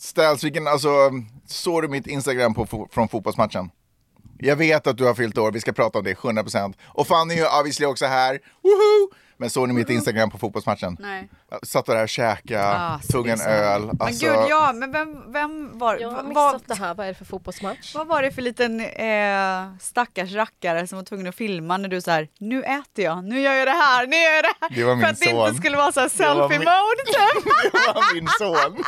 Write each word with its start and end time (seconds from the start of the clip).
Ställs, 0.00 0.44
vilken, 0.44 0.66
alltså, 0.66 0.88
såg 1.46 1.82
du 1.82 1.88
mitt 1.88 2.06
Instagram 2.06 2.54
på, 2.54 2.88
från 2.90 3.08
fotbollsmatchen? 3.08 3.70
Jag 4.38 4.56
vet 4.56 4.86
att 4.86 4.98
du 4.98 5.04
har 5.04 5.14
fyllt 5.14 5.38
år, 5.38 5.52
vi 5.52 5.60
ska 5.60 5.72
prata 5.72 5.98
om 5.98 6.04
det 6.04 6.14
100% 6.14 6.74
Och 6.84 7.06
Fanny 7.06 7.34
är 7.34 7.38
ju 7.38 7.58
obviously 7.60 7.86
också 7.86 8.06
här, 8.06 8.38
woho! 8.62 9.10
Men 9.36 9.50
såg 9.50 9.68
ni 9.68 9.74
mitt 9.74 9.90
Instagram 9.90 10.30
på 10.30 10.38
fotbollsmatchen? 10.38 10.96
Nej. 11.00 11.28
Jag 11.50 11.66
satt 11.66 11.86
där 11.86 12.02
och 12.02 12.08
käkade, 12.08 12.64
Ah, 12.76 13.00
tog 13.10 13.28
en 13.28 13.40
öl. 13.40 13.86
Men 13.86 13.96
Alltså, 14.00 14.26
gud, 14.26 14.36
ja, 14.48 14.72
men 14.74 14.92
vem, 14.92 15.32
vem 15.32 15.78
var, 15.78 15.96
Jag 15.96 16.10
har 16.10 16.22
vad, 16.22 16.52
missat 16.54 16.62
det 16.68 16.74
här. 16.74 16.94
Vad 16.94 17.06
är 17.06 17.08
det 17.08 17.14
för 17.18 17.24
fotbollsmatch? 17.24 17.94
vad 17.94 18.06
var 18.06 18.22
det 18.22 18.30
för 18.30 18.42
liten 18.42 18.80
eh, 18.80 19.76
stackars 19.80 20.32
rackare 20.32 20.86
som 20.86 20.98
var 20.98 21.04
tvungen 21.04 21.26
att 21.26 21.34
filma 21.34 21.76
när 21.76 21.88
du 21.88 22.00
så 22.00 22.10
här, 22.10 22.28
nu 22.38 22.62
äter 22.62 23.04
jag, 23.04 23.24
nu 23.24 23.40
gör 23.40 23.52
jag 23.54 23.66
det 23.68 23.70
här, 23.72 24.06
nu 24.06 24.16
gör 24.16 24.34
jag 24.34 24.44
det 24.44 24.54
här. 24.60 24.70
Det 24.74 24.84
var 24.84 24.94
min 24.94 25.04
för 25.04 25.10
att 25.12 25.20
det 25.20 25.30
son. 25.30 25.48
inte 25.48 25.60
skulle 25.60 25.76
vara 25.76 25.92
så 25.92 26.00
här 26.00 26.10
Det 26.18 26.24
var 26.24 26.34
selfie 26.48 26.58
min- 26.58 26.68
mode. 26.68 27.04
typ. 27.06 27.72
det 27.72 27.92
var 27.94 28.14
min 28.14 28.28
son. 28.38 28.84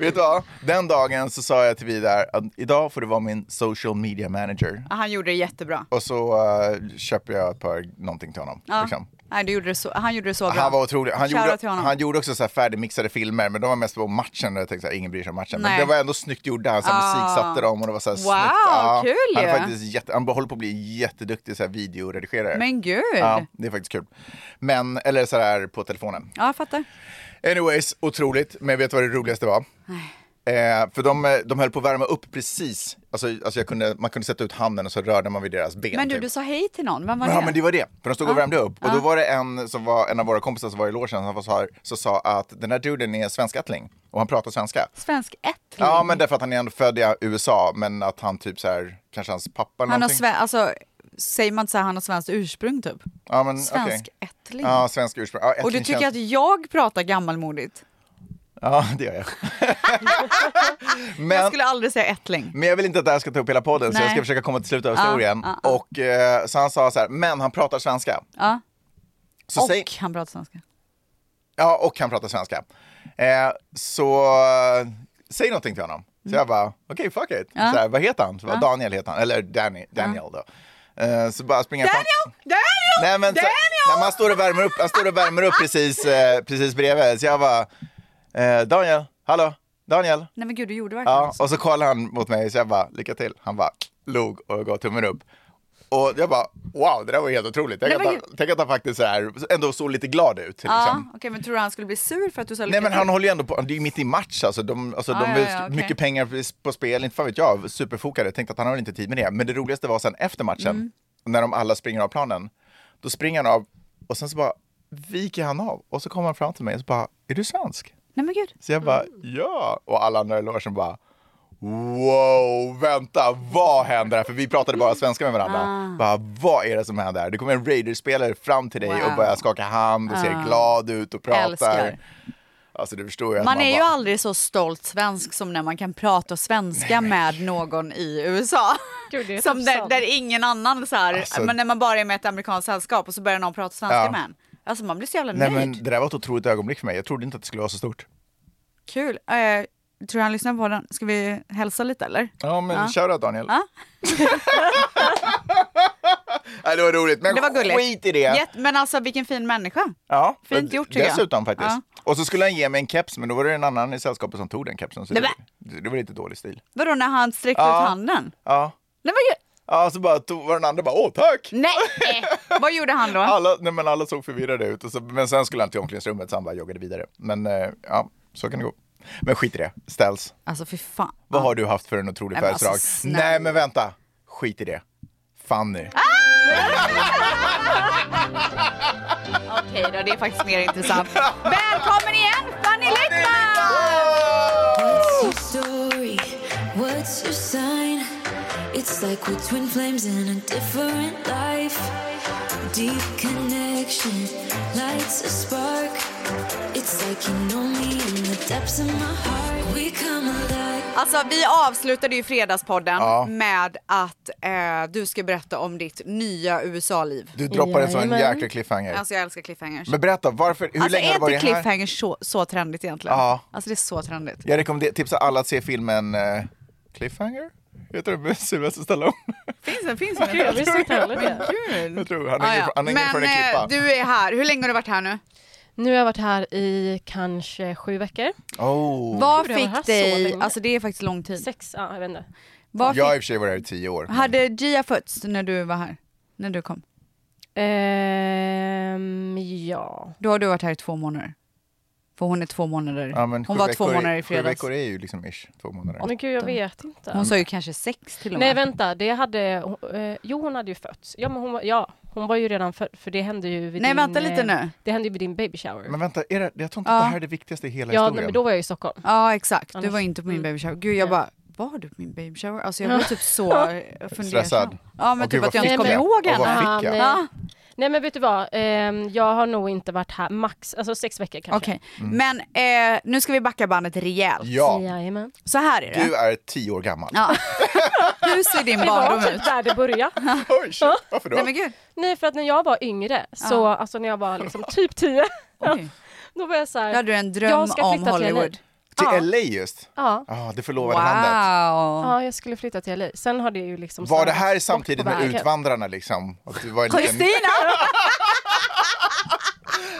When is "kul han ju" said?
19.16-19.50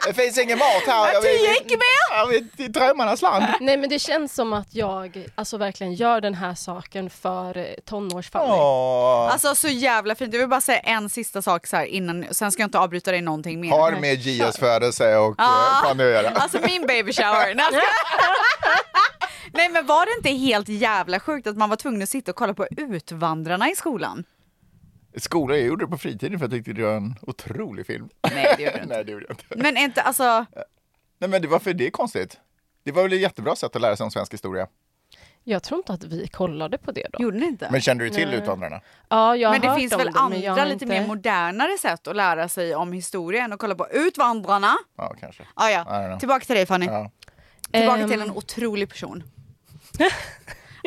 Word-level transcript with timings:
Det 0.06 0.14
finns 0.14 0.38
ingen 0.38 0.58
mat 0.58 0.82
här. 0.86 1.12
Jag 1.12 1.24
gick 1.24 1.70
med! 1.70 2.66
I 2.66 2.68
drömmarnas 2.68 3.22
land. 3.22 3.44
Nej 3.60 3.76
men 3.76 3.88
det 3.90 3.98
känns 3.98 4.34
som 4.34 4.52
att 4.52 4.74
jag 4.74 5.26
alltså 5.34 5.56
verkligen 5.56 5.94
gör 5.94 6.20
den 6.20 6.34
här 6.34 6.54
saken 6.54 7.10
för 7.10 7.56
eh, 7.56 7.64
tonårsfamilj. 7.84 8.52
Åh. 8.52 9.32
Alltså 9.32 9.54
så 9.54 9.68
jävla 9.68 10.14
fint. 10.14 10.32
Jag 10.32 10.40
vill 10.40 10.48
bara 10.48 10.60
säga 10.60 10.78
en 10.78 11.10
sista 11.10 11.42
sak 11.42 11.66
så 11.66 11.76
här 11.76 11.84
innan, 11.84 12.26
sen 12.30 12.52
ska 12.52 12.62
jag 12.62 12.66
inte 12.66 12.78
avbryta 12.78 13.10
dig 13.10 13.20
någonting 13.20 13.60
mer. 13.60 13.70
Har 13.70 13.92
med 13.92 14.14
Gias 14.14 14.58
födelse 14.58 15.16
och 15.16 15.40
uh, 15.40 15.82
Fanny 15.82 16.04
att 16.04 16.10
göra. 16.10 16.30
Alltså 16.30 16.58
min 16.66 16.86
baby 16.86 17.12
shower. 17.12 17.54
Nej 19.52 19.68
men 19.68 19.86
var 19.86 20.06
det 20.06 20.12
inte 20.16 20.30
helt 20.46 20.68
jävla 20.68 21.20
sjukt 21.20 21.46
att 21.46 21.56
man 21.56 21.68
var 21.68 21.76
tvungen 21.76 22.02
att 22.02 22.08
sitta 22.08 22.30
och 22.30 22.36
kolla 22.36 22.54
på 22.54 22.66
Utvandrarna 22.76 23.70
i 23.70 23.76
skolan? 23.76 24.24
Skolan, 25.16 25.56
jag 25.58 25.66
gjorde 25.66 25.84
det 25.84 25.90
på 25.90 25.98
fritiden 25.98 26.38
för 26.38 26.44
jag 26.46 26.50
tyckte 26.52 26.72
det 26.72 26.82
var 26.82 26.96
en 26.96 27.14
otrolig 27.22 27.86
film. 27.86 28.08
Nej 28.34 28.54
det 28.56 28.62
gjorde 28.62 28.76
du 28.78 28.82
inte. 28.82 28.94
Nej, 28.94 29.04
det 29.04 29.12
gjorde 29.12 29.24
jag 29.28 29.34
inte. 29.34 29.44
Men 29.56 29.76
inte 29.76 30.02
alltså, 30.02 30.46
Nej, 31.18 31.30
men 31.30 31.42
det, 31.42 31.48
varför 31.48 31.70
är 31.70 31.74
det 31.74 31.90
konstigt? 31.90 32.38
Det 32.84 32.92
var 32.92 33.02
väl 33.02 33.12
ett 33.12 33.20
jättebra 33.20 33.56
sätt 33.56 33.76
att 33.76 33.82
lära 33.82 33.96
sig 33.96 34.04
om 34.04 34.10
svensk 34.10 34.32
historia. 34.34 34.66
Jag 35.44 35.62
tror 35.62 35.78
inte 35.78 35.92
att 35.92 36.04
vi 36.04 36.28
kollade 36.28 36.78
på 36.78 36.92
det 36.92 37.06
då. 37.12 37.22
gjorde 37.22 37.38
ni 37.38 37.46
inte? 37.46 37.68
Men 37.72 37.80
kände 37.80 38.04
du 38.04 38.10
till 38.10 38.28
Nej. 38.28 38.36
Utvandrarna? 38.38 38.80
Ja, 39.08 39.36
jag 39.36 39.48
har 39.48 39.54
Men 39.54 39.60
det 39.60 39.68
hört 39.68 39.78
finns 39.78 39.92
om 39.92 39.98
väl 39.98 40.06
det, 40.06 40.12
men 40.30 40.40
jag 40.40 40.50
andra 40.50 40.62
har 40.62 40.66
lite 40.70 40.84
inte... 40.84 41.00
mer 41.00 41.06
modernare 41.06 41.78
sätt 41.78 42.06
att 42.06 42.16
lära 42.16 42.48
sig 42.48 42.74
om 42.74 42.92
historia 42.92 43.44
än 43.44 43.52
att 43.52 43.58
kolla 43.58 43.74
på 43.74 43.88
Utvandrarna? 43.92 44.72
Ja, 44.96 45.14
kanske. 45.20 45.42
Ah, 45.54 45.68
ja, 45.70 46.18
tillbaka 46.18 46.44
till 46.44 46.56
dig 46.56 46.66
Fanny. 46.66 46.86
Ja. 46.86 47.10
Tillbaka 47.72 48.00
Ehm, 48.02 48.08
till 48.10 48.20
en 48.22 48.30
otrolig 48.30 48.88
person. 48.88 49.22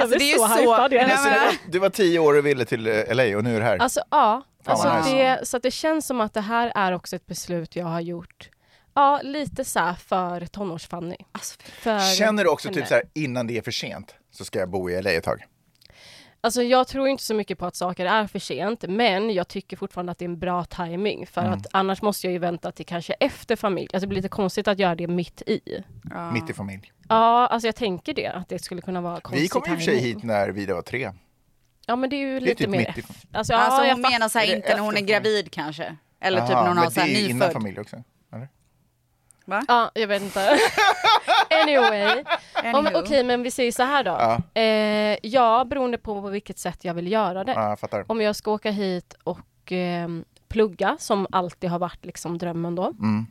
Alltså, 0.02 0.18
det 0.18 0.32
är 0.32 0.38
så 0.38 0.44
ju 0.44 0.54
så- 0.54 0.60
hypad. 0.60 0.92
Nej, 0.92 1.00
jag 1.00 1.08
men- 1.08 1.18
Så 1.18 1.24
du, 1.30 1.30
var, 1.46 1.72
du 1.72 1.80
var 1.80 1.90
tio 1.90 2.20
år 2.20 2.38
och 2.38 2.46
ville 2.46 2.66
till 2.66 2.88
eh, 2.88 3.16
LA 3.16 3.38
och 3.38 3.44
nu 3.44 3.56
är 3.56 3.60
du 3.60 3.66
här. 3.66 3.78
Alltså 3.78 4.02
ja, 4.12 4.42
alltså, 4.66 4.98
nice. 4.98 5.10
det, 5.40 5.46
så 5.46 5.58
att 5.58 5.64
det 5.64 5.72
känns 5.72 6.06
som 6.08 6.22
att 6.22 6.34
det 6.34 6.42
här 6.42 6.72
är 6.76 6.92
också 6.92 7.16
ett 7.16 7.26
beslut 7.26 7.76
jag 7.76 7.86
har 7.86 8.02
gjort. 8.02 8.50
Ja, 8.96 9.20
lite 9.24 9.66
så 9.66 9.80
här 9.80 9.94
för 9.94 10.42
tonårs-Fanny. 10.46 11.16
Alltså, 11.32 11.56
För 11.64 12.16
Känner 12.16 12.44
du 12.44 12.50
också 12.50 12.68
henne. 12.68 12.80
typ 12.82 12.88
så 12.88 12.94
här 12.94 13.04
innan 13.14 13.48
det 13.48 13.58
är 13.58 13.62
för 13.62 13.72
sent 13.72 14.16
så 14.32 14.46
ska 14.46 14.60
jag 14.60 14.70
bo 14.70 14.90
i 14.90 15.02
LA 15.02 15.12
ett 15.12 15.24
tag? 15.24 15.46
Alltså 16.46 16.64
jag 16.64 16.88
tror 16.88 17.08
inte 17.08 17.24
så 17.24 17.34
mycket 17.34 17.58
på 17.58 17.66
att 17.66 17.76
saker 17.76 18.06
är 18.06 18.28
för 18.28 18.40
sent, 18.40 18.84
men 18.88 19.34
jag 19.34 19.48
tycker 19.48 19.78
fortfarande 19.78 20.12
att 20.12 20.18
det 20.18 20.26
är 20.26 20.30
en 20.30 20.40
bra 20.40 20.66
timing 20.66 21.28
för 21.28 21.42
Mm. 21.42 21.54
att 21.54 21.68
annars 21.72 22.02
måste 22.02 22.28
jag 22.28 22.32
ju 22.32 22.40
vänta 22.40 22.72
till 22.72 22.86
kanske 22.86 23.14
efter 23.14 23.56
familj. 23.56 23.88
Alltså 23.94 24.00
det 24.00 24.08
blir 24.08 24.16
lite 24.18 24.30
konstigt 24.30 24.68
att 24.68 24.80
göra 24.80 24.96
det 24.96 25.08
mitt 25.08 25.42
i. 25.42 25.84
ja. 26.12 26.32
Mitt 26.32 26.50
i 26.50 26.54
familj. 26.54 26.92
Ja, 27.10 27.48
alltså 27.48 27.68
jag 27.68 27.76
tänker 27.76 28.14
det, 28.14 28.28
att 28.28 28.50
det 28.50 28.60
skulle 28.64 28.82
kunna 28.82 29.02
vara 29.02 29.20
konstig 29.22 29.42
Vi 29.42 29.48
kom 29.48 29.64
i 29.68 29.76
och 29.76 29.78
för 29.78 29.86
sig 29.86 29.98
hit 30.00 30.24
när 30.24 30.50
Vida 30.50 30.74
var 30.74 30.82
tre. 30.82 31.12
Ja, 31.86 31.96
men 31.96 32.10
det 32.10 32.16
är 32.16 32.18
ju 32.18 32.32
Det 32.40 32.46
är 32.46 32.48
lite 32.48 32.56
typ 32.64 32.70
mer... 32.70 32.78
mitt 32.78 32.98
i... 32.98 33.04
Alltså, 33.32 33.54
ja, 33.54 33.60
Alltså 33.60 33.86
jag 33.86 33.94
hon 33.96 34.02
menar 34.02 34.30
så 34.30 34.40
här 34.40 34.46
Är 34.46 34.50
det 34.50 34.56
inte 34.56 34.76
när 34.76 34.80
hon 34.84 34.98
är 34.98 35.02
gravid 35.02 35.52
kanske. 35.52 35.96
Eller 36.22 36.42
typ 36.42 36.50
Aha, 36.56 36.62
när 36.62 36.68
hon 36.68 36.78
har 36.78 36.84
men 36.86 36.92
så 36.92 37.00
det 37.00 37.06
här 37.06 37.14
är 37.16 37.20
ju 37.20 37.26
innan 37.26 37.38
nyfödd. 37.38 37.54
familj 37.54 37.80
också. 37.80 38.04
Va? 39.46 39.66
Ja, 39.68 39.92
jag 39.94 40.08
vet 40.08 40.22
inte. 40.22 40.58
anyway. 41.64 42.24
Om. 42.74 42.88
Okej, 42.96 43.24
men 43.24 43.44
vi 43.44 43.52
säger 43.52 43.72
så 43.72 43.84
här 43.84 44.04
då. 44.04 44.12
Ja. 44.12 44.62
Eh, 44.62 45.18
ja, 45.24 45.66
beroende 45.70 45.98
på 45.98 46.22
på 46.22 46.28
vilket 46.30 46.60
sätt 46.60 46.86
jag 46.86 46.94
vill 46.94 47.12
göra 47.12 47.44
det. 47.44 47.52
Ja, 47.52 47.70
jag 47.70 47.80
fattar. 47.80 48.06
Om 48.08 48.22
jag 48.22 48.36
ska 48.36 48.52
åka 48.52 48.72
hit 48.72 49.16
och 49.24 49.72
eh, 49.72 50.08
plugga, 50.48 50.98
som 51.00 51.28
alltid 51.32 51.70
har 51.70 51.80
varit 51.80 52.06
liksom 52.06 52.38
drömmen 52.38 52.76
då. 52.76 52.94
Mm. 53.00 53.26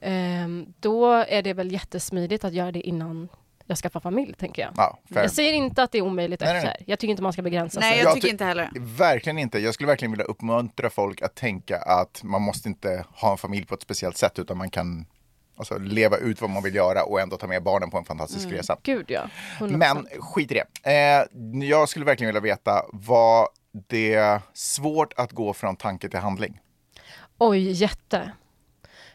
Eh, 0.00 0.66
då 0.80 1.12
är 1.12 1.42
det 1.42 1.52
väl 1.52 1.72
jättesmidigt 1.72 2.44
att 2.44 2.52
göra 2.52 2.72
det 2.72 2.80
innan 2.80 3.28
jag 3.66 3.78
skaffar 3.78 4.00
familj, 4.00 4.34
tänker 4.34 4.62
jag. 4.62 4.72
Ja, 4.76 4.98
fair. 5.14 5.22
Jag 5.22 5.30
säger 5.30 5.52
inte 5.52 5.82
att 5.82 5.92
det 5.92 5.98
är 5.98 6.02
omöjligt 6.02 6.40
Nej, 6.40 6.52
nej, 6.52 6.56
efter. 6.66 6.84
Jag 6.86 6.98
tycker 6.98 7.10
inte 7.10 7.22
man 7.22 7.32
ska 7.32 7.42
begränsa 7.42 7.80
Nej 7.80 7.92
sig. 7.92 7.98
jag 8.02 8.06
Jag 8.08 8.14
tycker 8.14 8.26
ty- 8.28 8.32
inte 8.32 8.44
heller. 8.44 8.70
Verkligen 8.98 9.38
inte. 9.38 9.58
Jag 9.58 9.74
skulle 9.74 9.86
verkligen 9.86 10.12
vilja 10.12 10.24
uppmuntra 10.24 10.90
folk 10.90 11.22
att 11.22 11.34
tänka 11.34 11.76
att 11.78 12.20
man 12.24 12.42
måste 12.42 12.68
inte 12.68 13.04
ha 13.10 13.32
en 13.32 13.38
familj 13.38 13.66
på 13.66 13.74
ett 13.74 13.82
speciellt 13.82 14.16
sätt 14.16 14.38
utan 14.38 14.58
man 14.58 14.70
kan 14.70 15.06
alltså, 15.60 15.78
leva 15.78 16.16
ut 16.16 16.40
vad 16.40 16.50
man 16.50 16.62
vill 16.62 16.74
göra 16.74 17.04
och 17.04 17.20
ändå 17.20 17.36
ta 17.36 17.46
med 17.46 17.62
barnen 17.62 17.90
på 17.90 17.98
en 17.98 18.04
fantastisk 18.04 18.44
Mm. 18.44 18.56
resa. 18.56 18.76
Gud 18.82 19.04
ja. 19.08 19.22
100%. 19.58 19.76
Men 19.76 20.06
skit 20.20 20.52
i 20.52 20.54
det. 20.54 20.90
Eh, 20.92 21.26
jag 21.68 21.88
skulle 21.88 22.04
verkligen 22.04 22.28
vilja 22.34 22.40
veta, 22.56 22.82
var 22.92 23.48
det 23.88 24.40
svårt 24.54 25.12
att 25.16 25.32
gå 25.32 25.52
från 25.52 25.76
tanke 25.76 26.08
till 26.08 26.18
handling? 26.20 26.60
Oj, 27.38 27.70
jätte. 27.70 28.32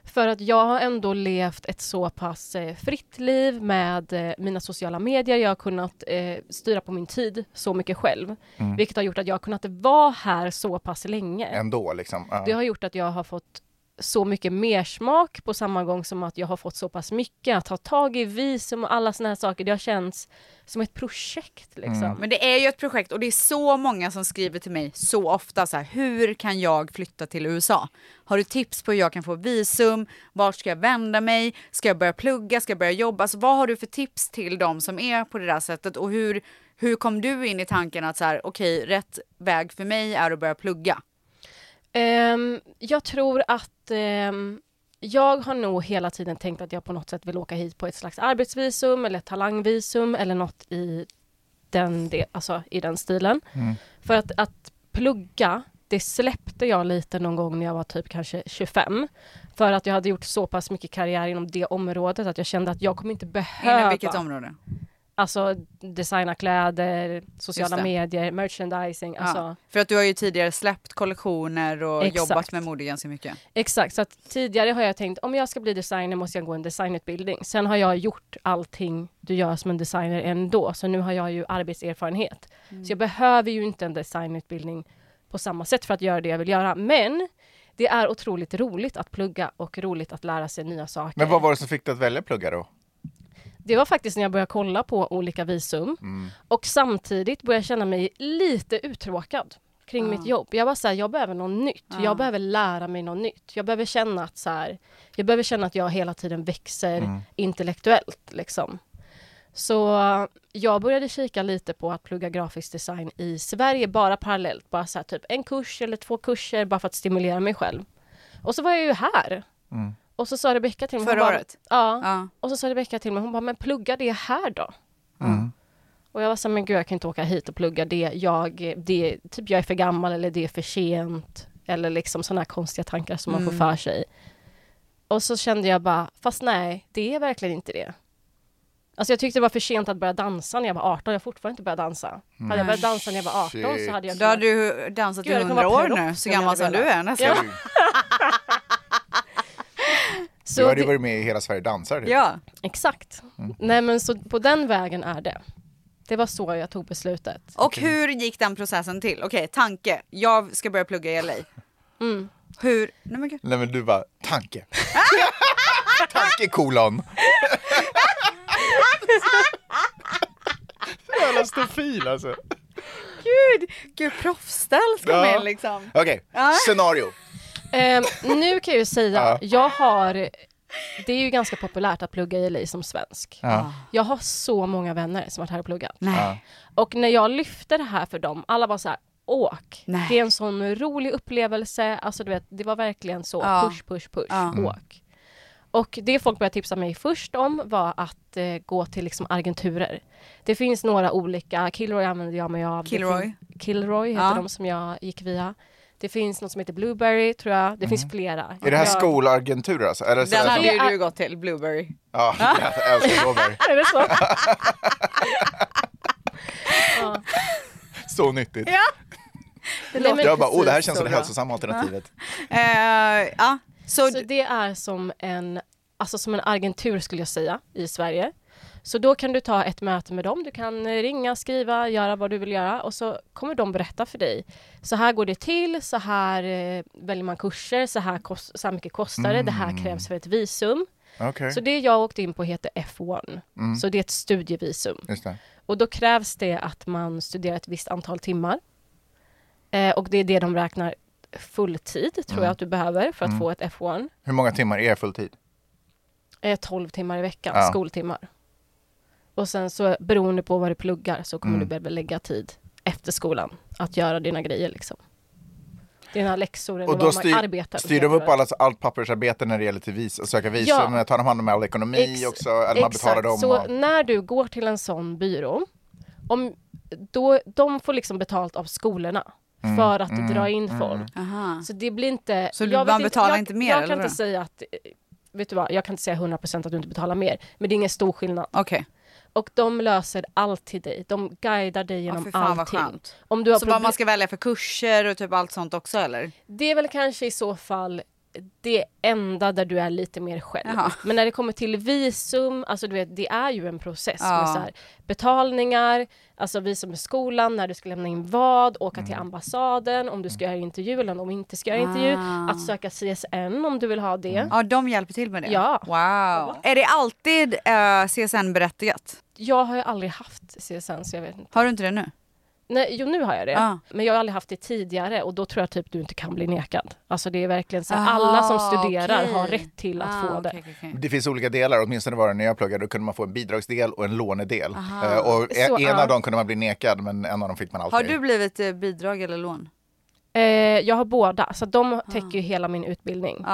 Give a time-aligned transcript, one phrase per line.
[0.04, 4.60] För att jag har ändå levt ett så pass eh, fritt liv med eh, mina
[4.60, 5.38] sociala medier.
[5.38, 8.36] Jag har kunnat eh, styra på min tid så mycket själv.
[8.58, 8.76] Mm.
[8.76, 11.46] Vilket har gjort att jag har kunnat vara här så pass länge.
[11.48, 12.28] Ändå liksom.
[12.32, 12.44] Ja.
[12.46, 13.62] Det har gjort att jag har fått
[14.00, 17.58] så mycket mer smak på samma gång som att jag har fått så pass mycket
[17.58, 19.64] att ta tag i visum och alla såna här saker.
[19.64, 20.28] Det har känts
[20.66, 22.04] som ett projekt liksom.
[22.04, 22.18] Mm.
[22.18, 24.92] Men det är ju ett projekt och det är så många som skriver till mig
[24.94, 27.90] så ofta så här, hur kan jag flytta till USA?
[28.26, 30.06] Har du tips på hur jag kan få visum?
[30.34, 31.54] Vart ska jag vända mig?
[31.72, 32.62] Ska jag börja plugga?
[32.62, 33.24] Ska jag börja jobba?
[33.24, 36.12] Alltså, vad har du för tips till dem som är på det där sättet och
[36.12, 36.42] hur,
[36.78, 40.32] hur kom du in i tanken att så här, okej, rätt väg för mig är
[40.32, 41.02] att börja plugga?
[41.98, 44.62] Ehm, jag tror att ehm,
[45.00, 47.88] jag har nog hela tiden tänkt att jag på något sätt vill åka hit på
[47.88, 51.06] ett slags arbetsvisum eller ett talangvisum eller något i
[51.70, 53.42] den, det, alltså, i den stilen.
[53.54, 53.76] Mm.
[54.02, 58.44] För att, att plugga, det släppte jag lite någon gång när jag var typ kanske
[58.46, 59.08] 25.
[59.56, 62.72] För att jag hade gjort så pass mycket karriär inom det området att jag kände
[62.72, 64.56] att jag kommer inte behöva Inom vilket område?
[65.18, 69.18] Alltså designa kläder, sociala medier, merchandising.
[69.18, 72.30] Alltså, Ja, för att du har ju tidigare släppt kollektioner och Exakt.
[72.30, 73.38] jobbat med mode ganska mycket.
[73.54, 76.54] Exakt, så att tidigare har jag tänkt om jag ska bli designer måste jag gå
[76.54, 77.38] en designutbildning.
[77.42, 81.32] Sen har jag gjort allting du gör som en designer ändå, så nu har jag
[81.32, 82.48] ju arbetserfarenhet.
[82.70, 84.86] Så jag behöver ju inte en designutbildning
[85.32, 86.76] på samma sätt för att göra det jag vill göra.
[86.76, 87.28] Men
[87.76, 91.20] det är otroligt roligt att plugga och roligt att lära sig nya saker.
[91.20, 92.68] Men vad var det som fick dig att välja plugga då?
[93.68, 96.30] Det var faktiskt när jag började kolla på olika visum Mm.
[96.48, 99.56] och samtidigt började jag känna mig lite uttråkad
[99.86, 100.10] kring Ja.
[100.10, 100.48] mitt jobb.
[100.52, 101.86] Jag var så här, jag behöver något nytt.
[101.88, 102.04] Ja.
[102.04, 103.52] Jag behöver lära mig något nytt.
[103.56, 104.78] Jag behöver känna att så här,
[105.16, 107.20] jag behöver känna att jag hela tiden växer Mm.
[107.36, 108.80] intellektuellt liksom.
[109.54, 109.78] Så
[110.52, 115.00] jag började kika lite på att plugga grafisk design i Sverige bara parallellt, bara så
[115.00, 117.86] här, typ en kurs eller två kurser bara för att stimulera mig själv.
[118.44, 119.44] Och så var jag ju här.
[120.16, 121.06] Och så sa Rebecka till mig.
[121.06, 121.58] hon Förra bara, året?
[121.70, 122.02] Ja.
[122.04, 122.28] Ja.
[122.40, 124.70] Och så sa Rebecka till mig, hon bara, men plugga det här då.
[126.12, 128.12] Och jag var så här, men gud jag kan inte åka hit och plugga det.
[128.14, 131.48] Jag, det typ jag är för gammal eller det är för sent.
[131.66, 134.04] Eller liksom sådana här konstiga tankar som man får för sig.
[135.08, 137.94] Och så kände jag bara, fast nej, det är verkligen inte det.
[138.98, 141.14] Alltså jag tyckte det var för sent att börja dansa när jag var 18, jag
[141.14, 142.22] har fortfarande inte börjat dansa.
[142.40, 143.86] Hade jag börjat dansa när jag var 18 Shit.
[143.86, 146.16] så hade jag Då har du dansat i Gud, jag kommer 100 vara år nu,
[146.16, 147.28] så gammal hade som du är nästan.
[147.28, 147.36] Ja.
[150.48, 152.00] Du Så hade ju det, varit med i Hela Sverige dansar.
[152.02, 152.10] typ.
[152.10, 152.40] Ja.
[152.62, 153.22] Exakt.
[153.60, 155.42] Nej men så på den vägen är det.
[156.08, 157.42] Det var så jag tog beslutet.
[157.56, 159.24] Och hur gick den processen till?
[159.24, 160.02] Okej, tanke.
[160.10, 161.34] Jag ska börja plugga i LA.
[162.02, 162.30] Mm.
[162.60, 162.92] Hur?
[163.04, 163.40] Nej men gud.
[163.44, 164.66] Nej men du bara, tanke.
[166.12, 167.02] tanke kolon.
[171.22, 172.36] Jävla stofil alltså.
[173.24, 175.22] Gud, gud proffsställ ska Ja.
[175.22, 175.92] med liksom.
[175.94, 176.22] Okej,
[176.66, 177.12] scenario.
[177.72, 179.38] Ehm, nu kan jag ju säga, Ja.
[179.42, 180.14] jag har...
[181.06, 183.40] Det är ju ganska populärt att plugga i LA som svensk.
[183.42, 183.74] Ja.
[183.92, 185.96] Jag har så många vänner som varit här och pluggat.
[186.00, 186.44] Nej.
[186.76, 189.84] Och när jag lyfte det här för dem, alla var så här, åk.
[189.86, 190.06] Nej.
[190.10, 192.00] Det är en sån rolig upplevelse.
[192.02, 193.62] Alltså du vet, det var verkligen så, Ja.
[193.70, 194.42] push, push, push, Ja.
[194.54, 194.66] Mm.
[194.66, 195.02] åk.
[195.72, 200.00] Och det folk började tipsa mig först om var att eh, gå till liksom agenturer.
[200.44, 202.84] Det finns några olika, Kilroy använder jag mig av.
[202.84, 203.34] Kilroy?
[203.60, 204.34] Kilroy heter Ja.
[204.36, 205.54] de som jag gick via.
[205.98, 207.80] Det finns något som heter Blueberry tror jag.
[207.80, 208.46] Det finns flera.
[208.46, 208.58] Mm.
[208.62, 208.94] Är det här jag...
[208.94, 210.04] skolagenturer alltså?
[210.04, 211.88] Det så Den här- hade ju du gått till, Blueberry.
[212.12, 213.58] Ja, jag älskar blåbär.
[213.70, 214.06] Är det så?
[218.16, 218.70] Så nyttigt.
[218.72, 218.82] Ja.
[220.24, 222.12] Jag bara, åh det här känns som det hälsosamma alternativet.
[222.50, 225.62] Eh, ja, så, Så det är som en,
[225.98, 228.32] alltså som en agentur skulle jag säga i Sverige.
[228.86, 230.44] Så då kan du ta ett möte med dem.
[230.44, 234.18] Du kan ringa, skriva, göra vad du vill göra och så kommer de berätta för
[234.18, 234.46] dig.
[234.82, 238.68] Så här går det till, så här eh, väljer man kurser, så här, kost, så
[238.68, 240.86] här mycket kostar det, det här krävs för ett visum.
[241.20, 243.42] Okej, Så det jag åkte in på heter F1.
[243.76, 244.98] Så det är ett studievisum.
[245.66, 248.60] Och då krävs det att man studerar ett visst antal timmar.
[249.72, 250.96] Eh, och det är det de räknar
[251.32, 254.10] fulltid, tror jag att du behöver för att få ett F1.
[254.24, 255.30] Hur många timmar är fulltid?
[256.42, 257.62] eh, 12 timmar i veckan, Ja.
[257.70, 258.18] skoltimmar.
[259.36, 261.60] Och sen så beroende på vad du pluggar så kommer Mm.
[261.68, 264.98] du behöva lägga tid efter skolan att göra dina grejer liksom.
[266.14, 267.80] Dina läxor eller Och då vad man styr, arbetar.
[267.80, 270.94] styr de upp allas, allt pappersarbete när det gäller till vis, att söka visum?
[270.94, 271.04] Ja.
[271.04, 272.50] Tar de hand om all ekonomi Ex- också?
[272.50, 273.38] Eller man betalar dem?
[273.38, 275.66] Så och- när du går till en sån byrå,
[276.30, 276.54] om,
[277.12, 279.32] då, de får liksom betalt av skolorna
[279.64, 281.18] Mm, för att dra in folk.
[281.18, 281.62] aha.
[281.68, 282.50] Så det blir inte...
[282.54, 284.64] Så du- jag man betalar jag, inte mer, Jag eller kan inte säga att...
[285.32, 287.38] Vet du vad, jag kan inte säga 100% att du inte betalar mer.
[287.58, 288.46] Men det är ingen stor skillnad.
[288.52, 288.86] Okej,
[289.36, 291.06] Och de löser allt till dig.
[291.08, 293.02] De guidar dig ja, genom för fan allting.
[293.28, 295.98] Om du har Så vad man ska välja för kurser och typ allt sånt också
[295.98, 296.32] eller?
[296.46, 298.02] Det är väl kanske i så fall
[298.62, 300.70] det enda där du är lite mer själv.
[300.76, 300.92] Jaha.
[301.04, 304.38] Men när det kommer till visum, alltså du vet, det är ju en process Ja.
[304.42, 304.72] med så här,
[305.08, 310.22] betalningar, alltså visum med skolan, när du ska lämna in vad, åka till ambassaden, om
[310.22, 312.50] du ska göra intervju eller om du inte ska göra intervju, Ah.
[312.52, 314.48] att söka CSN om du vill ha det.
[314.52, 315.50] Ja, de hjälper till med det?
[315.52, 315.80] Ja.
[315.86, 316.56] Wow.
[316.64, 319.16] Är det alltid uh, CSN-berättigat?
[319.38, 321.50] Jag har ju aldrig haft CSN så jag vet inte.
[321.54, 322.06] Har du inte det nu?
[322.68, 323.58] Nej, jo nu har jag det.
[323.60, 323.80] Ah.
[323.90, 326.36] Men jag har aldrig haft det tidigare och då tror jag typ du inte kan
[326.36, 326.96] bli nekad.
[327.08, 329.34] Alltså det är verkligen så här, Aha, alla som studerar okej.
[329.34, 330.50] har rätt till att Ah, få det.
[330.50, 330.94] okej, okej, okej.
[330.98, 333.34] Det finns olika delar, åtminstone var det när jag pluggade, då kunde man få en
[333.34, 334.76] bidragsdel och en lånedel.
[334.76, 335.06] Aha.
[335.14, 337.72] Eh, och Så, en av dem kunde man bli nekad, men en av dem fick
[337.72, 337.94] man alltid.
[337.94, 339.70] Har du blivit eh, bidrag eller lån?
[340.34, 340.42] Eh,
[340.80, 343.46] jag har båda, så de täcker ju hela min utbildning.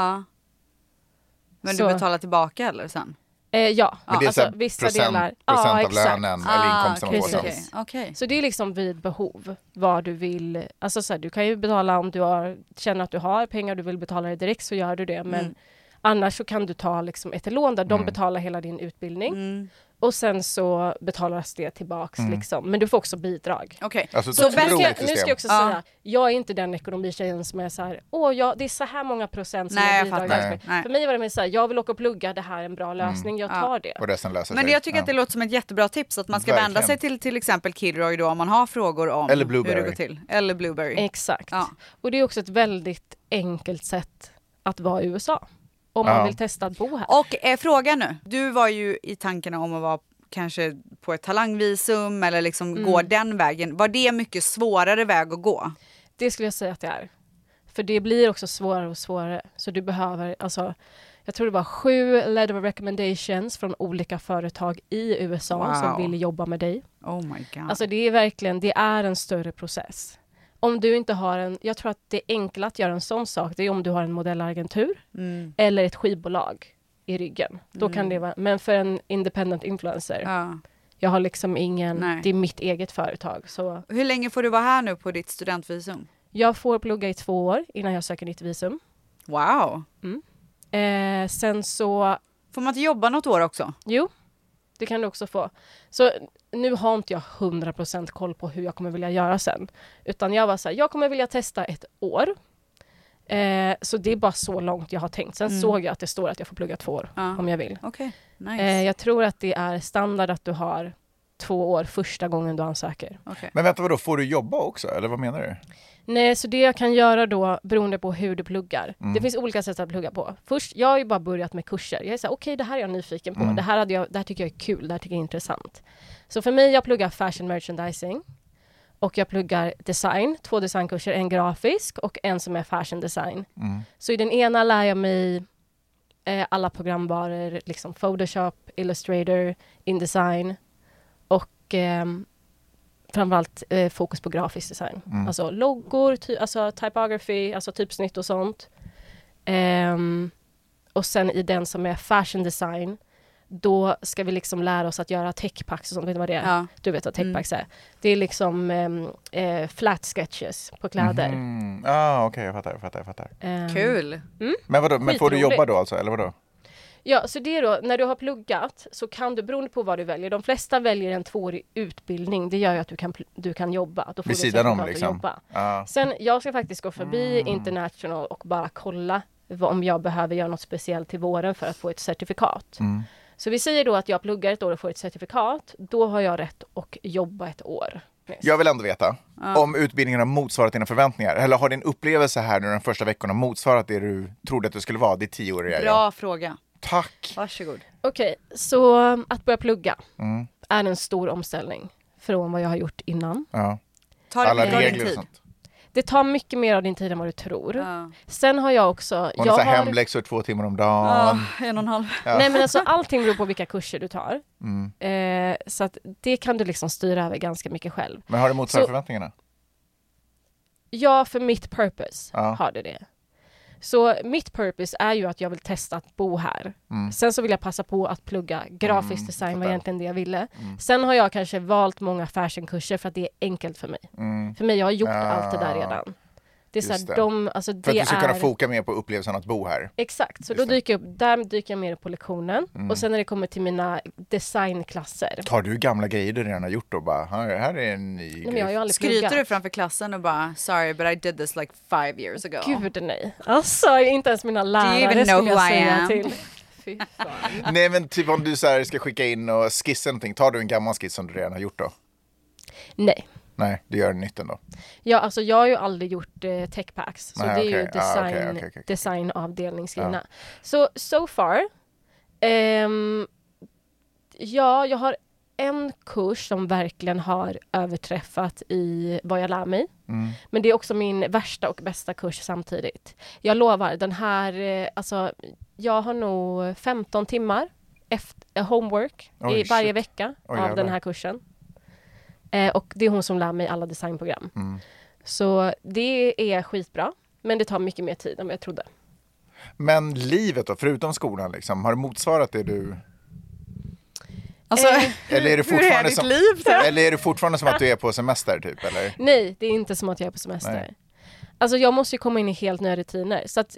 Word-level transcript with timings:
Men 1.61 1.75
Så- 1.75 1.87
du 1.87 1.93
betalar 1.93 2.17
tillbaka 2.17 2.67
eller 2.67 2.87
sen? 2.87 3.15
Eh, 3.53 3.59
ja, 3.69 3.97
Men 4.05 4.19
det 4.19 4.25
är 4.25 4.27
alltså 4.27 4.51
vissa 4.55 4.85
procent, 4.85 5.05
delar. 5.13 5.21
procent 5.29 5.37
ja, 5.45 5.71
av 5.71 5.77
exakt. 5.79 5.95
lönen 6.21 6.41
eller 6.47 6.79
inkomsten 6.79 7.11
man 7.11 7.21
sen. 7.21 7.39
Ah, 7.39 7.81
Okej. 7.81 8.01
okej. 8.03 8.15
Så 8.15 8.25
det 8.25 8.37
är 8.37 8.41
liksom 8.41 8.73
vid 8.73 9.01
behov 9.01 9.55
vad 9.73 10.03
du 10.03 10.13
vill. 10.13 10.63
Alltså 10.79 11.01
så 11.01 11.13
här, 11.13 11.19
du 11.19 11.29
kan 11.29 11.45
ju 11.47 11.55
betala 11.55 11.99
om 11.99 12.11
du 12.11 12.21
har, 12.21 12.57
känner 12.77 13.03
att 13.03 13.11
du 13.11 13.17
har 13.17 13.45
pengar 13.47 13.75
du 13.75 13.83
vill 13.83 13.97
betala 13.97 14.29
det 14.29 14.35
direkt 14.35 14.63
så 14.63 14.75
gör 14.75 14.95
du 14.95 15.05
det. 15.05 15.23
Men 15.23 15.39
Mm. 15.39 15.55
annars 16.01 16.37
så 16.37 16.43
kan 16.43 16.65
du 16.65 16.73
ta 16.73 17.01
liksom 17.01 17.33
ett 17.33 17.51
lån 17.51 17.75
där 17.75 17.83
Mm. 17.83 17.97
de 17.97 18.05
betalar 18.05 18.39
hela 18.39 18.61
din 18.61 18.79
utbildning 18.79 19.33
Mm. 19.33 19.69
Och 20.01 20.13
sen 20.13 20.43
så 20.43 20.95
betalas 21.01 21.53
det 21.53 21.71
tillbaks. 21.71 22.19
Mm. 22.19 22.31
liksom. 22.31 22.71
Men 22.71 22.79
du 22.79 22.87
får 22.87 22.97
också 22.97 23.17
bidrag. 23.17 23.77
Okej. 23.81 24.09
Alltså, 24.13 24.33
Så 24.33 24.43
nu 24.43 24.51
ska, 24.51 24.61
jag, 24.61 24.95
jag 25.27 25.31
också 25.31 25.47
Ja. 25.47 25.67
säga, 25.67 25.83
jag 26.03 26.25
är 26.31 26.35
inte 26.35 26.53
den 26.53 26.73
ekonomitjejen 26.75 27.45
som 27.45 27.59
är 27.59 27.69
så 27.69 27.81
här, 27.83 28.01
åh 28.09 28.33
ja, 28.33 28.55
det 28.57 28.63
är 28.63 28.69
så 28.69 28.83
här 28.83 29.03
många 29.03 29.27
procent 29.27 29.71
som 29.71 29.81
Nej, 29.83 29.97
jag 29.97 30.05
bidrag. 30.05 30.19
fattar. 30.29 30.41
där." 30.41 30.49
Nej. 30.49 30.61
Mm. 30.67 30.83
För 30.83 30.89
mig 30.89 31.05
var 31.05 31.13
det 31.13 31.19
mer 31.19 31.29
så 31.29 31.41
här, 31.41 31.47
jag 31.47 31.67
vill 31.67 31.79
åka 31.79 31.91
och 31.91 31.97
plugga, 31.97 32.33
det 32.33 32.41
här 32.41 32.59
är 32.59 32.63
en 32.65 32.75
bra 32.75 32.93
lösning, 32.93 33.37
jag 33.37 33.51
Ja. 33.51 33.61
tar 33.61 33.79
det. 33.79 33.93
Och 33.99 34.07
resten 34.07 34.33
löser 34.33 34.55
Men 34.55 34.63
sig. 34.63 34.73
jag 34.73 34.83
tycker 34.83 34.97
Ja. 34.97 35.01
att 35.01 35.07
det 35.07 35.13
låter 35.13 35.31
som 35.31 35.41
ett 35.41 35.51
jättebra 35.51 35.89
tips 35.89 36.17
att 36.17 36.27
man 36.27 36.41
ska 36.41 36.51
vända 36.55 36.79
Verkligen. 36.79 36.87
sig 36.87 37.09
till 37.09 37.19
till 37.19 37.37
exempel 37.37 37.73
Kidroy 37.73 38.17
då 38.17 38.27
om 38.27 38.37
man 38.37 38.49
har 38.49 38.67
frågor 38.67 39.09
om 39.09 39.29
Eller 39.29 39.45
hur 39.45 39.63
det 39.63 39.81
går 39.81 39.91
till. 39.91 40.19
Eller 40.29 40.53
Blueberry. 40.53 40.95
Exakt. 40.97 41.47
Ja. 41.51 41.67
Och 42.01 42.11
det 42.11 42.19
är 42.19 42.23
också 42.23 42.39
ett 42.39 42.49
väldigt 42.49 43.15
enkelt 43.31 43.85
sätt 43.85 44.31
att 44.63 44.79
vara 44.79 45.01
i 45.01 45.05
USA. 45.05 45.47
Om 45.93 46.05
man 46.05 46.15
Ja. 46.15 46.23
vill 46.23 46.35
testa 46.37 46.65
att 46.65 46.77
bo 46.77 46.97
här. 46.97 47.05
Och 47.19 47.45
eh, 47.45 47.57
fråga 47.57 47.95
nu, 47.95 48.15
du 48.25 48.49
var 48.51 48.67
ju 48.67 48.97
i 49.03 49.15
tankarna 49.15 49.59
om 49.59 49.73
att 49.73 49.81
vara 49.81 49.99
kanske 50.29 50.77
på 51.01 51.13
ett 51.13 51.21
talangvisum 51.21 52.23
eller 52.23 52.41
liksom 52.41 52.71
Mm. 52.71 52.83
gå 52.91 53.01
den 53.01 53.37
vägen. 53.37 53.77
Var 53.77 53.87
det 53.87 54.11
mycket 54.11 54.43
svårare 54.43 55.05
väg 55.05 55.33
att 55.33 55.41
gå? 55.41 55.71
Det 56.15 56.31
skulle 56.31 56.45
jag 56.45 56.53
säga 56.53 56.71
att 56.73 56.79
det 56.79 56.87
är. 56.87 57.09
För 57.73 57.83
det 57.83 57.99
blir 57.99 58.29
också 58.29 58.47
svårare 58.47 58.87
och 58.89 58.97
svårare. 58.97 59.41
Så 59.55 59.71
du 59.71 59.81
behöver, 59.81 60.35
alltså, 60.39 60.73
jag 61.25 61.35
tror 61.35 61.47
det 61.47 61.51
var 61.51 61.63
sju 61.63 62.21
letter 62.27 62.57
of 62.57 62.63
recommendations 62.63 63.57
från 63.57 63.75
olika 63.79 64.19
företag 64.19 64.79
i 64.89 65.23
USA 65.23 65.57
Wow. 65.57 65.73
som 65.73 66.01
vill 66.11 66.21
jobba 66.21 66.45
med 66.45 66.59
dig. 66.59 66.83
Oh 67.03 67.21
my 67.21 67.45
god. 67.53 67.69
Alltså 67.69 67.85
det 67.85 67.95
är 68.07 68.11
verkligen, 68.11 68.59
det 68.59 68.73
är 68.75 69.03
en 69.03 69.15
större 69.15 69.51
process. 69.51 70.19
Om 70.63 70.79
du 70.79 70.95
inte 70.95 71.13
har 71.13 71.37
en, 71.37 71.57
jag 71.61 71.77
tror 71.77 71.89
att 71.91 71.99
det 72.07 72.17
är 72.17 72.21
enklare 72.35 72.67
att 72.67 72.79
göra 72.79 72.93
en 72.93 73.01
sån 73.01 73.27
sak, 73.27 73.53
det 73.57 73.63
är 73.63 73.69
om 73.69 73.83
du 73.83 73.89
har 73.89 74.03
en 74.03 74.11
modellagentur 74.11 75.03
Mm. 75.17 75.53
eller 75.57 75.83
ett 75.83 75.95
skivbolag 75.95 76.75
i 77.05 77.17
ryggen. 77.17 77.59
Då 77.71 77.89
kan 77.89 78.09
det 78.09 78.19
vara, 78.19 78.33
men 78.37 78.59
för 78.59 78.73
en 78.75 78.99
independent 79.07 79.63
influencer, 79.63 80.21
Ja. 80.21 80.59
jag 80.99 81.09
har 81.09 81.19
liksom 81.19 81.57
ingen, 81.57 81.97
Nej. 81.97 82.19
det 82.23 82.29
är 82.29 82.33
mitt 82.33 82.59
eget 82.59 82.91
företag. 82.91 83.49
Så 83.49 83.83
Hur 83.89 84.03
länge 84.03 84.29
får 84.29 84.43
du 84.43 84.49
vara 84.49 84.61
här 84.61 84.81
nu 84.81 84.95
på 84.95 85.11
ditt 85.11 85.29
studentvisum? 85.29 86.07
jag 86.31 86.57
får 86.57 86.79
plugga 86.79 87.09
i 87.09 87.13
två 87.13 87.45
år 87.45 87.65
innan 87.73 87.93
jag 87.93 88.03
söker 88.03 88.25
nytt 88.25 88.41
visum. 88.41 88.79
Wow. 89.25 89.83
Eh, 90.71 91.27
sen 91.27 91.63
så, 91.63 92.17
Får 92.51 92.61
man 92.61 92.71
inte 92.71 92.81
jobba 92.81 93.09
något 93.09 93.27
år 93.27 93.39
också? 93.41 93.73
jo, 93.85 94.09
det 94.79 94.85
kan 94.85 95.01
du 95.01 95.07
också 95.07 95.27
få. 95.27 95.49
Så 95.89 96.11
nu 96.51 96.73
har 96.75 96.95
inte 96.95 97.13
jag 97.13 97.21
100% 97.21 98.07
koll 98.07 98.33
på 98.35 98.49
hur 98.49 98.63
jag 98.63 98.75
kommer 98.75 98.91
vilja 98.91 99.09
göra 99.09 99.39
sen. 99.39 99.67
Utan 100.05 100.33
jag 100.33 100.47
var 100.47 100.57
så 100.57 100.69
här, 100.69 100.75
jag 100.75 100.91
kommer 100.91 101.09
vilja 101.09 101.27
testa 101.27 101.63
ett 101.65 101.85
år. 101.99 102.35
Eh, 103.25 103.75
så 103.81 103.97
det 103.97 104.11
är 104.11 104.15
bara 104.15 104.31
så 104.31 104.59
långt 104.59 104.91
jag 104.93 104.99
har 104.99 105.07
tänkt. 105.07 105.35
Sen 105.37 105.47
Mm. 105.47 105.61
såg 105.61 105.83
jag 105.85 105.91
att 105.91 105.99
det 105.99 106.07
står 106.07 106.29
att 106.29 106.39
jag 106.39 106.47
får 106.47 106.55
plugga 106.55 106.77
två 106.77 106.91
år 106.91 107.11
Ja. 107.15 107.37
om 107.37 107.49
jag 107.49 107.57
vill. 107.57 107.77
Okej, 107.81 108.11
nice. 108.37 108.63
Eh, 108.63 108.83
jag 108.83 108.97
tror 108.97 109.23
att 109.23 109.39
det 109.39 109.53
är 109.53 109.79
standard 109.79 110.29
att 110.29 110.45
du 110.45 110.51
har 110.51 110.93
två 111.41 111.71
år 111.71 111.83
första 111.83 112.27
gången 112.27 112.55
du 112.55 112.63
ansöker. 112.63 113.19
Okej. 113.23 113.49
Men 113.53 113.63
vänta, 113.63 113.81
vadå, 113.81 113.97
får 113.97 114.17
du 114.17 114.23
jobba 114.23 114.57
också? 114.57 114.87
Eller 114.87 115.07
vad 115.07 115.19
menar 115.19 115.41
du? 115.41 115.55
Nej, 116.05 116.35
så 116.35 116.47
det 116.47 116.59
jag 116.59 116.75
kan 116.75 116.93
göra 116.93 117.25
då 117.25 117.59
beroende 117.63 117.99
på 117.99 118.13
hur 118.13 118.35
du 118.35 118.43
pluggar. 118.43 118.95
Mm. 119.01 119.13
Det 119.13 119.21
finns 119.21 119.35
olika 119.35 119.63
sätt 119.63 119.79
att 119.79 119.89
plugga 119.89 120.11
på. 120.11 120.35
Först, 120.45 120.75
jag 120.75 120.87
har 120.87 120.97
ju 120.97 121.05
bara 121.05 121.19
börjat 121.19 121.53
med 121.53 121.65
kurser. 121.65 122.03
Jag 122.03 122.13
är 122.13 122.17
såhär, 122.17 122.33
okej 122.33 122.55
det 122.55 122.63
här 122.63 122.77
är 122.77 122.81
jag 122.81 122.89
nyfiken 122.89 123.35
på. 123.35 123.43
Mm. 123.43 123.55
Det, 123.55 123.61
här 123.61 123.77
hade 123.77 123.93
jag, 123.93 124.07
det 124.09 124.19
här 124.19 124.23
tycker 124.23 124.43
jag 124.43 124.53
är 124.53 124.59
kul, 124.59 124.87
det 124.87 124.93
här 124.93 124.99
tycker 124.99 125.15
jag 125.15 125.19
är 125.19 125.23
intressant. 125.23 125.83
Så 126.27 126.41
för 126.41 126.51
mig, 126.51 126.71
jag 126.71 126.83
pluggar 126.83 127.09
fashion 127.09 127.47
merchandising. 127.47 128.21
Och 128.99 129.17
jag 129.17 129.27
pluggar 129.27 129.73
design, 129.79 130.37
två 130.41 130.59
designkurser, 130.59 131.11
en 131.11 131.29
grafisk 131.29 131.97
och 131.97 132.17
en 132.23 132.39
som 132.39 132.55
är 132.55 132.63
fashion 132.63 132.99
design. 132.99 133.45
Mm. 133.57 133.81
Så 133.97 134.11
i 134.11 134.17
den 134.17 134.31
ena 134.31 134.63
lär 134.63 134.83
jag 134.83 134.97
mig 134.97 135.43
eh, 136.25 136.45
alla 136.49 136.69
programvaror, 136.69 137.59
liksom 137.65 137.93
Photoshop, 137.93 138.69
Illustrator, 138.75 139.55
Indesign 139.83 140.55
och 141.71 141.75
ehm, 141.79 142.25
framförallt 143.13 143.63
eh, 143.69 143.89
fokus 143.89 144.21
på 144.21 144.29
grafisk 144.29 144.69
design. 144.69 145.01
Mm. 145.05 145.27
Alltså 145.27 145.49
loggor, 145.49 146.15
ty- 146.15 146.37
alltså 146.37 146.71
typography, 146.71 147.53
alltså 147.53 147.71
typsnitt 147.71 148.17
och 148.17 148.25
sånt. 148.25 148.69
Ehm, 149.45 150.31
och 150.93 151.05
sen 151.05 151.31
i 151.31 151.43
den 151.43 151.65
som 151.65 151.85
är 151.85 151.95
fashion 151.95 152.43
design, 152.43 152.97
då 153.47 153.95
ska 154.01 154.23
vi 154.23 154.31
liksom 154.31 154.63
lära 154.63 154.87
oss 154.87 154.99
att 154.99 155.09
göra 155.09 155.33
techpacks 155.33 155.91
och 155.91 155.95
sånt. 155.95 156.07
Vet 156.07 156.15
du 156.15 156.19
vad 156.19 156.29
det 156.29 156.35
är? 156.35 156.47
Ja. 156.47 156.67
Du 156.81 156.91
vet 156.91 157.05
vad 157.05 157.13
techpacks 157.13 157.53
är? 157.53 157.65
Det 158.01 158.09
är 158.09 158.15
liksom 158.15 158.71
ehm, 158.71 159.07
eh, 159.31 159.67
flat 159.67 160.05
sketches 160.05 160.71
på 160.81 160.89
kläder. 160.89 161.29
Mhm. 161.29 161.85
Ah, 161.87 162.25
okej, 162.25 162.43
jag 162.43 162.53
fattar, 162.53 162.71
jag 162.71 162.81
fattar, 162.81 162.99
jag 162.99 163.05
fattar. 163.05 163.31
Ehm, 163.39 163.69
Kul. 163.69 164.21
Men 164.67 164.81
vadå, 164.81 164.99
men 164.99 165.19
får 165.19 165.29
du 165.29 165.39
jobba 165.39 165.65
då 165.65 165.77
alltså, 165.77 165.95
eller 165.95 166.11
vadå? 166.11 166.33
Ja, 167.03 167.27
så 167.27 167.39
det 167.39 167.57
är 167.57 167.61
då, 167.61 167.79
när 167.83 167.97
du 167.97 168.03
har 168.03 168.15
pluggat 168.15 168.87
så 168.91 169.07
kan 169.07 169.35
du, 169.35 169.43
beroende 169.43 169.69
på 169.69 169.83
vad 169.83 169.99
du 169.99 170.03
väljer, 170.03 170.29
de 170.29 170.43
flesta 170.43 170.79
väljer 170.79 171.11
en 171.11 171.23
tvåårig 171.23 171.63
utbildning, 171.73 172.49
det 172.49 172.57
gör 172.57 172.73
ju 172.73 172.79
att 172.79 172.87
du 172.87 172.95
kan, 172.95 173.13
du 173.35 173.53
kan 173.53 173.73
jobba. 173.73 174.13
Då 174.15 174.23
får 174.23 174.29
Vid 174.29 174.37
du 174.37 174.41
sidan 174.41 174.65
om 174.65 174.85
liksom? 174.85 175.07
Jobba. 175.07 175.39
Ja. 175.53 175.85
Sen, 175.87 176.13
jag 176.19 176.41
ska 176.41 176.51
faktiskt 176.51 176.81
gå 176.81 176.91
förbi 176.91 177.41
Mm. 177.41 177.53
International 177.53 178.25
och 178.25 178.41
bara 178.45 178.69
kolla 178.69 179.21
vad, 179.47 179.71
om 179.71 179.83
jag 179.83 180.01
behöver 180.01 180.35
göra 180.35 180.47
något 180.47 180.61
speciellt 180.61 181.09
till 181.09 181.19
våren 181.19 181.55
för 181.55 181.67
att 181.67 181.77
få 181.77 181.89
ett 181.89 181.99
certifikat. 181.99 182.79
Mm. 182.79 183.03
Så 183.37 183.49
vi 183.49 183.59
säger 183.59 183.85
då 183.85 183.95
att 183.95 184.09
jag 184.09 184.21
pluggar 184.21 184.51
ett 184.51 184.63
år 184.63 184.71
och 184.71 184.79
får 184.79 184.89
ett 184.89 184.97
certifikat, 184.97 185.75
då 185.77 186.07
har 186.07 186.21
jag 186.21 186.39
rätt 186.39 186.63
att 186.73 186.97
jobba 187.03 187.47
ett 187.47 187.65
år. 187.65 188.01
Jag 188.41 188.57
vill 188.57 188.67
ändå 188.67 188.83
veta 188.83 189.15
om 189.57 189.75
utbildningen 189.75 190.19
har 190.19 190.25
motsvarat 190.25 190.73
dina 190.73 190.85
förväntningar. 190.85 191.35
Eller 191.35 191.57
har 191.57 191.69
din 191.69 191.83
upplevelse 191.83 192.39
här 192.39 192.59
nu 192.59 192.67
de 192.67 192.81
första 192.81 193.05
veckorna 193.05 193.33
motsvarat 193.33 193.87
det 193.87 193.99
du 193.99 194.31
trodde 194.47 194.67
att 194.67 194.73
du 194.73 194.81
skulle 194.81 194.99
vara, 194.99 195.15
ditt 195.15 195.31
tioåriga 195.31 195.75
jag? 195.75 195.83
Bra 195.83 196.11
fråga. 196.11 196.57
Tack! 196.81 197.33
Varsågod. 197.37 197.79
Okej, 198.01 198.35
så 198.55 198.95
att 199.29 199.45
börja 199.45 199.57
plugga 199.57 199.95
Mm. 200.19 200.47
är 200.69 200.83
en 200.83 200.95
stor 200.95 201.29
omställning 201.29 201.89
från 202.19 202.51
vad 202.51 202.61
jag 202.61 202.69
har 202.69 202.75
gjort 202.75 203.01
innan. 203.05 203.45
Ja. 203.51 203.77
Tar 204.29 204.43
det 204.45 204.51
Alla 204.51 204.65
regler 204.65 205.05
och 205.05 205.11
sånt. 205.11 205.41
Det 205.93 206.01
tar 206.01 206.23
mycket 206.23 206.59
mer 206.59 206.75
av 206.75 206.83
din 206.83 206.95
tid 206.95 207.11
än 207.11 207.17
vad 207.19 207.27
du 207.27 207.31
tror. 207.31 207.75
Ja. 207.75 208.11
Sen 208.27 208.59
har 208.59 208.71
jag 208.71 208.89
också... 208.89 209.31
Och 209.37 209.45
jag 209.47 209.53
har... 209.53 209.63
hemläxor 209.63 210.21
två 210.21 210.41
timmar 210.41 210.63
om 210.63 210.77
dagen. 210.77 211.07
Ah, 211.07 211.37
en 211.65 211.77
och 211.77 211.81
en 211.83 211.87
halv. 211.87 212.05
Ja. 212.25 212.37
nej 212.37 212.49
men 212.49 212.61
alltså 212.61 212.79
allting 212.85 213.21
beror 213.23 213.33
på 213.35 213.45
vilka 213.45 213.65
kurser 213.65 213.99
du 213.99 214.07
tar. 214.07 214.41
Mm. 214.61 214.91
Eh, 214.99 215.57
så 215.67 215.83
att 215.83 215.97
det 216.21 216.37
kan 216.37 216.57
du 216.57 216.65
liksom 216.65 216.89
styra 216.89 217.25
över 217.25 217.37
ganska 217.37 217.69
mycket 217.69 217.93
själv. 217.93 218.21
Men 218.27 218.39
har 218.39 218.47
det 218.47 218.53
motsvarat 218.53 218.87
förväntningarna? 218.87 219.31
Ja, 220.89 221.25
för 221.25 221.39
mitt 221.39 221.71
purpose 221.71 222.31
Ja. 222.33 222.55
har 222.59 222.71
det 222.71 222.81
det. 222.81 223.05
Så 223.81 224.15
mitt 224.23 224.53
purpose 224.53 224.97
är 224.99 225.13
ju 225.13 225.25
att 225.25 225.41
jag 225.41 225.49
vill 225.49 225.59
testa 225.59 225.97
att 225.97 226.15
bo 226.15 226.37
här. 226.37 226.73
Mm. 226.91 227.11
Sen 227.11 227.33
så 227.33 227.41
vill 227.41 227.51
jag 227.51 227.59
passa 227.59 227.83
på 227.83 228.05
att 228.05 228.25
plugga 228.25 228.63
grafisk 228.69 229.19
Mm, 229.21 229.25
design, 229.25 229.59
var 229.59 229.67
egentligen 229.67 229.97
det 229.97 230.05
jag 230.05 230.13
ville. 230.13 230.47
Mm. 230.61 230.79
Sen 230.79 231.03
har 231.03 231.13
jag 231.13 231.31
kanske 231.31 231.59
valt 231.59 231.99
många 231.99 232.27
fashionkurser 232.27 232.97
för 232.97 233.09
att 233.09 233.15
det 233.15 233.21
är 233.21 233.29
enkelt 233.41 233.77
för 233.77 233.87
mig. 233.87 233.99
Mm. 234.17 234.55
För 234.55 234.65
mig, 234.65 234.77
jag 234.77 234.85
har 234.85 234.91
gjort 234.91 235.09
Ah, 235.09 235.13
allt 235.13 235.51
det 235.51 235.57
där 235.65 235.75
redan. 235.75 236.13
Det 236.73 236.79
är 236.79 236.83
så 236.83 236.93
här, 236.93 236.99
det. 237.05 237.15
de, 237.15 237.49
alltså 237.55 237.73
det 237.73 237.83
För 237.83 237.91
att 237.91 237.97
du 237.97 238.05
ska 238.05 238.15
är... 238.15 238.21
kunna 238.21 238.33
foka 238.33 238.67
mer 238.67 238.81
på 238.81 238.91
upplevelsen 238.91 239.35
att 239.35 239.45
bo 239.45 239.67
här. 239.67 239.91
Exakt, 239.95 240.45
så 240.45 240.53
Just 240.53 240.57
då 240.57 240.65
det. 240.65 240.75
dyker 240.75 240.93
jag 240.93 241.01
upp, 241.01 241.19
där 241.19 241.43
dyker 241.43 241.73
jag 241.73 241.79
mer 241.79 241.93
upp 241.93 242.01
på 242.01 242.09
lektionen. 242.09 242.67
Mm. 242.75 242.91
Och 242.91 242.97
sen 242.97 243.11
när 243.11 243.17
det 243.17 243.23
kommer 243.23 243.47
till 243.47 243.61
mina 243.61 244.01
designklasser. 244.15 245.39
Tar 245.45 245.61
du 245.61 245.77
gamla 245.77 246.07
grejer 246.07 246.33
du 246.33 246.43
redan 246.43 246.63
har 246.63 246.69
gjort 246.69 246.93
och 246.93 247.03
bara, 247.03 247.25
här, 247.25 247.57
här 247.57 247.73
är 247.73 247.93
en 247.93 248.15
ny 248.15 248.31
Nej, 248.31 248.45
men 248.45 248.57
jag 248.57 248.65
har 248.65 248.71
ju 248.71 248.77
aldrig 248.77 248.95
Skryter 248.95 249.19
pluggat. 249.19 249.31
du 249.31 249.45
framför 249.45 249.69
klassen 249.69 250.13
och 250.13 250.19
bara 250.19 250.53
sorry 250.57 250.93
but 250.93 251.07
I 251.07 251.15
did 251.15 251.37
this 251.37 251.55
like 251.55 251.73
five 251.89 252.21
years 252.21 252.45
ago. 252.45 252.59
Gud 252.65 253.03
nej. 253.03 253.35
Alltså 253.45 253.99
inte 253.99 254.29
ens 254.29 254.43
mina 254.43 254.63
lärare 254.63 254.99
even 254.99 255.25
know 255.27 255.37
skulle 255.37 255.51
jag 255.51 255.57
who 255.69 255.73
I 255.75 255.89
am? 255.89 256.07
till. 256.07 256.33
Nej 257.71 257.89
men 257.89 258.07
typ 258.07 258.29
om 258.29 258.43
du 258.43 258.55
så 258.55 258.67
här 258.67 258.83
ska 258.83 258.99
skicka 258.99 259.25
in 259.25 259.49
och 259.49 259.63
skissa 259.85 260.09
någonting, 260.09 260.33
tar 260.33 260.51
du 260.51 260.59
en 260.59 260.67
gammal 260.67 260.93
skiss 260.93 261.13
som 261.13 261.27
du 261.27 261.33
redan 261.33 261.51
har 261.51 261.59
gjort 261.59 261.77
då? 261.79 261.91
Nej. 262.95 263.27
Nej, 263.61 263.83
du 263.87 263.97
gör 263.97 264.13
nytt 264.13 264.39
ändå. 264.39 264.59
Ja, 265.03 265.19
alltså 265.19 265.41
jag 265.41 265.55
har 265.55 265.67
ju 265.67 265.75
aldrig 265.75 266.11
gjort 266.11 266.43
eh, 266.43 266.65
techpacks. 266.69 267.27
Så 267.33 267.45
Nej, 267.45 267.55
det 267.55 267.61
är 267.73 267.79
ju 267.79 267.87
okej. 267.89 268.01
Ah, 268.01 268.13
design, 268.13 268.27
okej, 268.37 268.51
okej, 268.57 268.67
okej. 268.69 268.83
designavdelningsgrejerna. 268.87 270.25
Så, 270.61 270.89
so 270.95 271.27
far. 271.27 271.61
ehm, 272.39 273.27
ja, 274.37 274.85
jag 274.85 274.97
har 274.97 275.15
en 275.57 275.91
kurs 276.05 276.47
som 276.47 276.67
verkligen 276.67 277.19
har 277.19 277.59
överträffat 277.71 278.63
i 278.69 279.19
vad 279.23 279.41
jag 279.41 279.49
lär 279.49 279.65
mig. 279.65 279.87
Mm. 280.07 280.29
Men 280.49 280.61
det 280.61 280.69
är 280.69 280.73
också 280.73 280.93
min 280.93 281.31
värsta 281.31 281.69
och 281.69 281.79
bästa 281.83 282.13
kurs 282.13 282.41
samtidigt. 282.41 283.15
Jag 283.41 283.57
lovar, 283.57 283.95
den 283.97 284.11
här, 284.11 284.53
eh, 284.53 284.87
alltså 284.95 285.31
jag 285.75 286.01
har 286.01 286.13
nog 286.13 286.77
15 286.77 287.25
timmar 287.25 287.69
efter, 288.09 288.61
homework 288.63 289.31
Oj, 289.39 289.59
i 289.59 289.63
varje 289.63 289.87
shit. 289.87 289.95
vecka 289.95 290.35
Oj, 290.47 290.57
av 290.59 290.65
jävlar. 290.67 290.75
den 290.83 290.89
här 290.93 290.99
kursen. 290.99 291.39
Eh, 292.51 292.69
och 292.71 292.93
det 292.95 293.05
är 293.05 293.09
hon 293.09 293.23
som 293.23 293.39
lär 293.39 293.51
mig 293.53 293.67
alla 293.67 293.85
designprogram. 293.85 294.49
Mm. 294.55 294.79
Så 295.23 295.73
det 295.81 296.53
är 296.53 296.63
skitbra, 296.63 297.11
men 297.41 297.57
det 297.57 297.65
tar 297.65 297.79
mycket 297.79 298.05
mer 298.05 298.15
tid 298.15 298.39
än 298.39 298.47
vad 298.47 298.53
jag 298.53 298.59
trodde. 298.59 298.83
Men 299.77 300.13
livet 300.13 300.67
då, 300.67 300.75
förutom 300.75 301.13
skolan, 301.13 301.51
liksom, 301.51 301.85
har 301.85 301.91
det 301.91 301.97
motsvarat 301.97 302.51
det 302.51 302.63
du... 302.63 302.95
Alltså, 304.67 304.87
Eh, 304.87 305.11
Eller 305.29 305.51
är 305.51 305.57
det 305.57 305.63
hur 305.69 305.73
är 305.73 305.77
fortfarande 305.77 306.09
ditt 306.09 306.17
som, 306.17 306.27
liv? 306.27 306.67
eller 306.85 307.01
är 307.01 307.11
det 307.11 307.17
fortfarande 307.17 307.57
som 307.57 307.67
att 307.67 307.79
du 307.79 307.87
är 307.87 307.95
på 307.95 308.13
semester 308.13 308.59
typ? 308.59 308.83
Eller? 308.83 309.15
Nej, 309.17 309.55
det 309.59 309.65
är 309.65 309.69
inte 309.71 309.95
som 309.95 310.09
att 310.09 310.19
jag 310.19 310.27
är 310.27 310.31
på 310.31 310.39
semester. 310.39 310.71
Nej. 310.73 310.93
Alltså 311.57 311.77
jag 311.77 311.93
måste 311.93 312.15
ju 312.15 312.17
komma 312.17 312.39
in 312.39 312.49
i 312.49 312.53
helt 312.53 312.81
nya 312.81 312.95
rutiner. 312.95 313.43
Så 313.47 313.59
att 313.59 313.77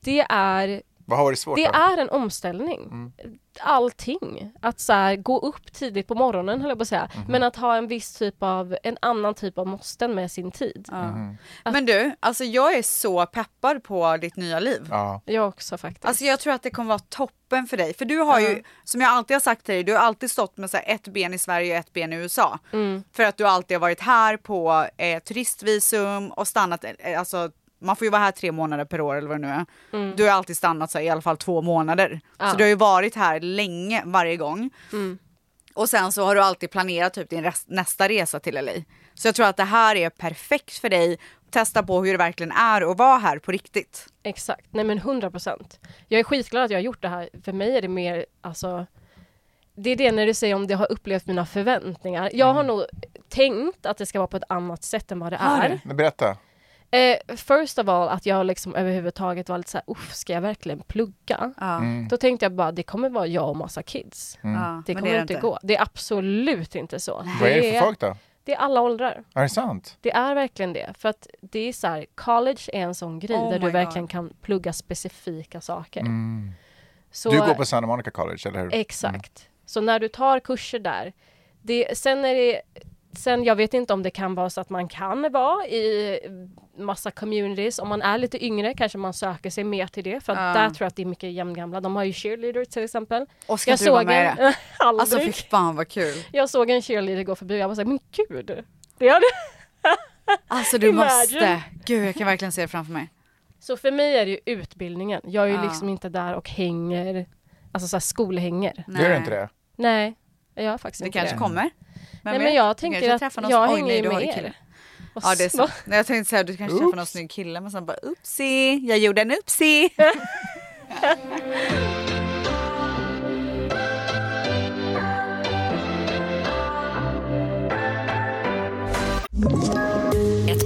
det 0.00 0.26
är 0.30 0.82
Vad 1.06 1.18
har 1.18 1.24
varit 1.24 1.38
svårt 1.38 1.56
Det 1.56 1.64
då? 1.66 1.78
är 1.78 1.98
en 1.98 2.10
omställning. 2.10 2.82
Mm. 2.84 3.12
Allting. 3.60 4.52
Att 4.60 4.80
så 4.80 4.92
här, 4.92 5.16
gå 5.16 5.38
upp 5.38 5.72
tidigt 5.72 6.06
på 6.06 6.14
morgonen 6.14 6.60
höll 6.60 6.68
jag 6.68 6.78
på 6.78 6.82
att 6.82 6.88
säga. 6.88 7.08
Mhm. 7.14 7.24
Men 7.28 7.42
att 7.42 7.56
ha 7.56 7.76
en 7.76 7.86
viss 7.86 8.14
typ 8.14 8.34
av, 8.38 8.76
en 8.82 8.96
annan 9.02 9.34
typ 9.34 9.58
av 9.58 9.66
måsten 9.66 10.14
med 10.14 10.30
sin 10.32 10.50
tid. 10.50 10.88
Ja. 10.90 11.02
Mhm. 11.02 11.36
Men 11.64 11.86
du, 11.86 12.16
alltså 12.20 12.44
jag 12.44 12.74
är 12.74 12.82
så 12.82 13.26
peppad 13.26 13.82
på 13.84 14.16
ditt 14.16 14.36
nya 14.36 14.60
liv. 14.60 14.86
Ja. 14.90 15.20
Jag 15.24 15.48
också 15.48 15.78
faktiskt. 15.78 16.04
Alltså 16.04 16.24
jag 16.24 16.40
tror 16.40 16.52
att 16.52 16.62
det 16.62 16.70
kommer 16.70 16.88
vara 16.88 16.98
toppen 16.98 17.66
för 17.66 17.76
dig. 17.76 17.94
För 17.94 18.04
du 18.04 18.18
har 18.18 18.40
ju, 18.40 18.62
som 18.84 19.00
jag 19.00 19.10
alltid 19.10 19.34
har 19.34 19.40
sagt 19.40 19.64
till 19.64 19.74
dig, 19.74 19.84
du 19.84 19.92
har 19.92 20.00
alltid 20.00 20.30
stått 20.30 20.56
med 20.56 20.70
så 20.70 20.76
här 20.76 20.84
ett 20.94 21.08
ben 21.08 21.34
i 21.34 21.38
Sverige 21.38 21.72
och 21.72 21.78
ett 21.78 21.92
ben 21.92 22.12
i 22.12 22.16
USA. 22.16 22.58
mm. 22.72 23.04
För 23.12 23.22
att 23.22 23.36
du 23.36 23.46
alltid 23.46 23.74
har 23.74 23.80
varit 23.80 24.00
här 24.00 24.36
på 24.36 24.86
eh, 24.96 25.22
turistvisum 25.22 26.28
och 26.32 26.48
stannat, 26.48 26.84
eh, 26.98 27.18
alltså 27.18 27.50
man 27.84 27.96
får 27.96 28.04
ju 28.04 28.10
vara 28.10 28.22
här 28.22 28.30
tre 28.30 28.52
månader 28.52 28.84
per 28.84 29.00
år 29.00 29.14
eller 29.14 29.28
vad 29.28 29.40
det 29.40 29.46
nu 29.46 29.52
är. 29.52 29.66
Mm. 29.92 30.16
Du 30.16 30.24
har 30.24 30.30
alltid 30.30 30.56
stannat 30.56 30.90
så 30.90 30.98
här, 30.98 31.04
i 31.04 31.08
alla 31.08 31.20
fall 31.20 31.36
två 31.36 31.62
månader. 31.62 32.20
Ja. 32.38 32.50
Så 32.50 32.56
du 32.56 32.64
har 32.64 32.68
ju 32.68 32.74
varit 32.74 33.14
här 33.14 33.40
länge 33.40 34.02
varje 34.06 34.36
gång. 34.36 34.70
Mm. 34.92 35.18
Och 35.74 35.88
sen 35.88 36.12
så 36.12 36.24
har 36.24 36.34
du 36.34 36.42
alltid 36.42 36.70
planerat 36.70 37.14
typ 37.14 37.30
din 37.30 37.52
nästa 37.66 38.08
resa 38.08 38.40
till 38.40 38.54
LA. 38.54 38.72
Så 39.14 39.28
jag 39.28 39.34
tror 39.34 39.46
att 39.46 39.56
det 39.56 39.64
här 39.64 39.96
är 39.96 40.10
perfekt 40.10 40.78
för 40.78 40.88
dig. 40.88 41.18
Testa 41.50 41.82
på 41.82 42.04
hur 42.04 42.12
det 42.12 42.18
verkligen 42.18 42.52
är 42.52 42.90
att 42.90 42.98
vara 42.98 43.18
här 43.18 43.38
på 43.38 43.52
riktigt. 43.52 44.06
Exakt, 44.22 44.66
nej 44.70 44.84
men 44.84 44.98
100 44.98 45.30
procent. 45.30 45.80
Jag 46.08 46.20
är 46.20 46.24
skitglad 46.24 46.64
att 46.64 46.70
jag 46.70 46.78
har 46.78 46.82
gjort 46.82 47.02
det 47.02 47.08
här. 47.08 47.28
För 47.44 47.52
mig 47.52 47.76
är 47.76 47.82
det 47.82 47.88
mer, 47.88 48.26
alltså 48.40 48.86
Det 49.76 49.90
är 49.90 49.96
det 49.96 50.12
när 50.12 50.26
du 50.26 50.34
säger 50.34 50.54
om 50.54 50.66
det 50.66 50.74
har 50.74 50.92
upplevt 50.92 51.26
mina 51.26 51.46
förväntningar. 51.46 52.30
Jag 52.32 52.54
har 52.54 52.64
nog 52.64 52.84
tänkt 53.28 53.86
att 53.86 53.96
det 53.96 54.06
ska 54.06 54.18
vara 54.18 54.28
på 54.28 54.36
ett 54.36 54.42
annat 54.48 54.82
sätt 54.84 55.12
än 55.12 55.18
vad 55.18 55.32
det 55.32 55.38
är. 55.40 55.80
Men 55.84 55.96
berätta. 55.96 56.36
Eh, 56.94 57.36
first 57.36 57.78
of 57.78 57.88
all 57.88 58.08
att 58.08 58.26
jag 58.26 58.46
liksom 58.46 58.74
överhuvudtaget 58.74 59.48
var 59.48 59.58
lite 59.58 59.70
såhär, 59.70 59.84
uff 59.86 60.14
ska 60.14 60.32
jag 60.32 60.40
verkligen 60.40 60.80
plugga? 60.80 61.54
Ja. 61.60 61.76
Mm. 61.76 62.08
Då 62.08 62.16
tänkte 62.16 62.44
jag 62.44 62.52
bara, 62.52 62.72
det 62.72 62.82
kommer 62.82 63.08
vara 63.08 63.26
jag 63.26 63.48
och 63.48 63.56
massa 63.56 63.82
kids. 63.82 64.38
Ja, 64.42 64.82
Det 64.86 64.94
kommer 64.94 65.14
är 65.14 65.20
inte 65.20 65.34
gå. 65.34 65.58
Det 65.62 65.76
är 65.76 65.82
absolut 65.82 66.74
inte 66.74 67.00
så. 67.00 67.26
Vad 67.40 67.50
är 67.50 67.62
det 67.62 67.72
för 67.72 67.80
folk 67.80 68.00
då? 68.00 68.16
det 68.44 68.54
är 68.54 68.58
alla 68.58 68.80
åldrar. 68.80 69.24
Är 69.34 69.42
det 69.42 69.48
sant? 69.48 69.98
Det 70.00 70.12
är 70.12 70.34
verkligen 70.34 70.72
det. 70.72 70.94
För 70.98 71.08
att 71.08 71.26
det 71.40 71.58
är 71.58 71.72
så 71.72 71.86
här, 71.86 72.06
college 72.14 72.60
är 72.72 72.80
en 72.80 72.94
sån 72.94 73.18
grej 73.18 73.36
Oh 73.36 73.50
där 73.50 73.58
du 73.58 73.70
verkligen 73.70 74.04
God. 74.04 74.10
kan 74.10 74.32
plugga 74.42 74.72
specifika 74.72 75.60
saker. 75.60 76.00
Mm. 76.00 76.52
Så, 77.10 77.30
Du 77.30 77.38
går 77.38 77.54
på 77.54 77.64
Santa 77.64 77.86
Monica 77.86 78.10
College, 78.10 78.48
eller 78.48 78.60
hur? 78.60 78.74
Exakt. 78.74 79.48
Så 79.66 79.80
när 79.80 80.00
du 80.00 80.08
tar 80.08 80.40
kurser 80.40 80.78
där, 80.78 81.12
det, 81.62 81.98
sen 81.98 82.24
är 82.24 82.34
det 82.34 82.62
Sen 83.18 83.44
jag 83.44 83.56
vet 83.56 83.74
inte 83.74 83.92
om 83.92 84.02
det 84.02 84.10
kan 84.10 84.34
vara 84.34 84.50
så 84.50 84.60
att 84.60 84.70
man 84.70 84.88
kan 84.88 85.32
vara 85.32 85.66
i 85.66 86.20
massa 86.78 87.10
communities. 87.10 87.78
Om 87.78 87.88
man 87.88 88.02
är 88.02 88.18
lite 88.18 88.44
yngre 88.44 88.74
kanske 88.74 88.98
man 88.98 89.12
söker 89.12 89.50
sig 89.50 89.64
mer 89.64 89.86
till 89.86 90.04
det. 90.04 90.20
För 90.24 90.32
att 90.32 90.38
Ja. 90.56 90.62
där 90.62 90.68
tror 90.70 90.84
jag 90.84 90.86
att 90.86 90.96
det 90.96 91.02
är 91.02 91.06
mycket 91.06 91.32
jämngamla. 91.32 91.80
De 91.80 91.96
har 91.96 92.04
ju 92.04 92.12
cheerleader 92.12 92.64
till 92.64 92.84
exempel. 92.84 93.26
Och 93.46 93.60
ska 93.60 93.70
Jag 93.70 93.78
du 93.78 93.90
vara 93.90 94.00
såg 94.00 94.06
med 94.06 94.32
i 94.32 94.36
det? 94.36 94.42
en... 94.46 94.52
Aldrig. 94.86 95.00
Alltså 95.00 95.18
fy 95.18 95.32
fan 95.32 95.76
vad 95.76 95.88
kul. 95.88 96.14
Jag 96.32 96.50
såg 96.50 96.70
en 96.70 96.82
cheerleader 96.82 97.22
gå 97.22 97.34
förbi 97.34 97.54
och 97.54 97.58
jag 97.58 97.68
var 97.68 97.74
såhär, 97.74 97.86
men 97.88 97.98
gud. 98.28 98.64
Det 98.98 99.08
hade... 99.08 99.26
Alltså 100.48 100.78
du 100.78 100.88
Imagine. 100.88 101.14
måste. 101.14 101.62
Gud 101.84 102.06
jag 102.08 102.14
kan 102.14 102.26
verkligen 102.26 102.52
se 102.52 102.62
det 102.62 102.68
framför 102.68 102.92
mig. 102.92 103.10
Så 103.60 103.76
för 103.76 103.90
mig 103.90 104.16
är 104.16 104.24
det 104.26 104.30
ju 104.30 104.38
utbildningen. 104.46 105.20
Jag 105.24 105.44
är 105.44 105.48
ju 105.48 105.54
Ja. 105.54 105.62
liksom 105.62 105.88
inte 105.88 106.08
där 106.08 106.34
och 106.34 106.48
hänger, 106.50 107.26
alltså 107.72 107.88
såhär 107.88 108.00
skolhänger. 108.00 108.84
Gör 108.88 109.08
du 109.10 109.16
inte 109.16 109.30
det? 109.30 109.48
Nej, 109.76 110.14
jag 110.54 110.64
gör 110.64 110.78
faktiskt 110.78 111.02
Det 111.02 111.06
inte 111.06 111.18
kanske 111.18 111.34
det. 111.34 111.38
kommer. 111.38 111.70
Nej 112.24 112.38
men 112.38 112.54
jag 112.54 112.76
tänker 112.76 113.14
att 113.14 113.36
någon- 113.36 113.50
jag 113.50 113.66
hänger 113.66 113.84
nej, 113.84 113.96
ju 113.96 114.08
med 114.08 114.22
er. 114.22 114.52
Och 115.14 115.22
Ja 115.24 115.34
det 115.38 115.44
är 115.44 115.48
så-. 115.48 115.68
Nej, 115.84 115.96
Jag 115.96 116.06
tänkte 116.06 116.30
säga 116.30 116.42
du 116.42 116.56
kanske 116.56 116.78
träffar 116.78 116.96
någon 116.96 117.06
snygg 117.06 117.30
kille 117.30 117.60
men 117.60 117.70
sen 117.70 117.86
bara 117.86 117.96
oopsie, 118.02 118.74
jag 118.74 118.98
gjorde 118.98 119.22
en 119.22 119.32
oopsie. 119.32 119.90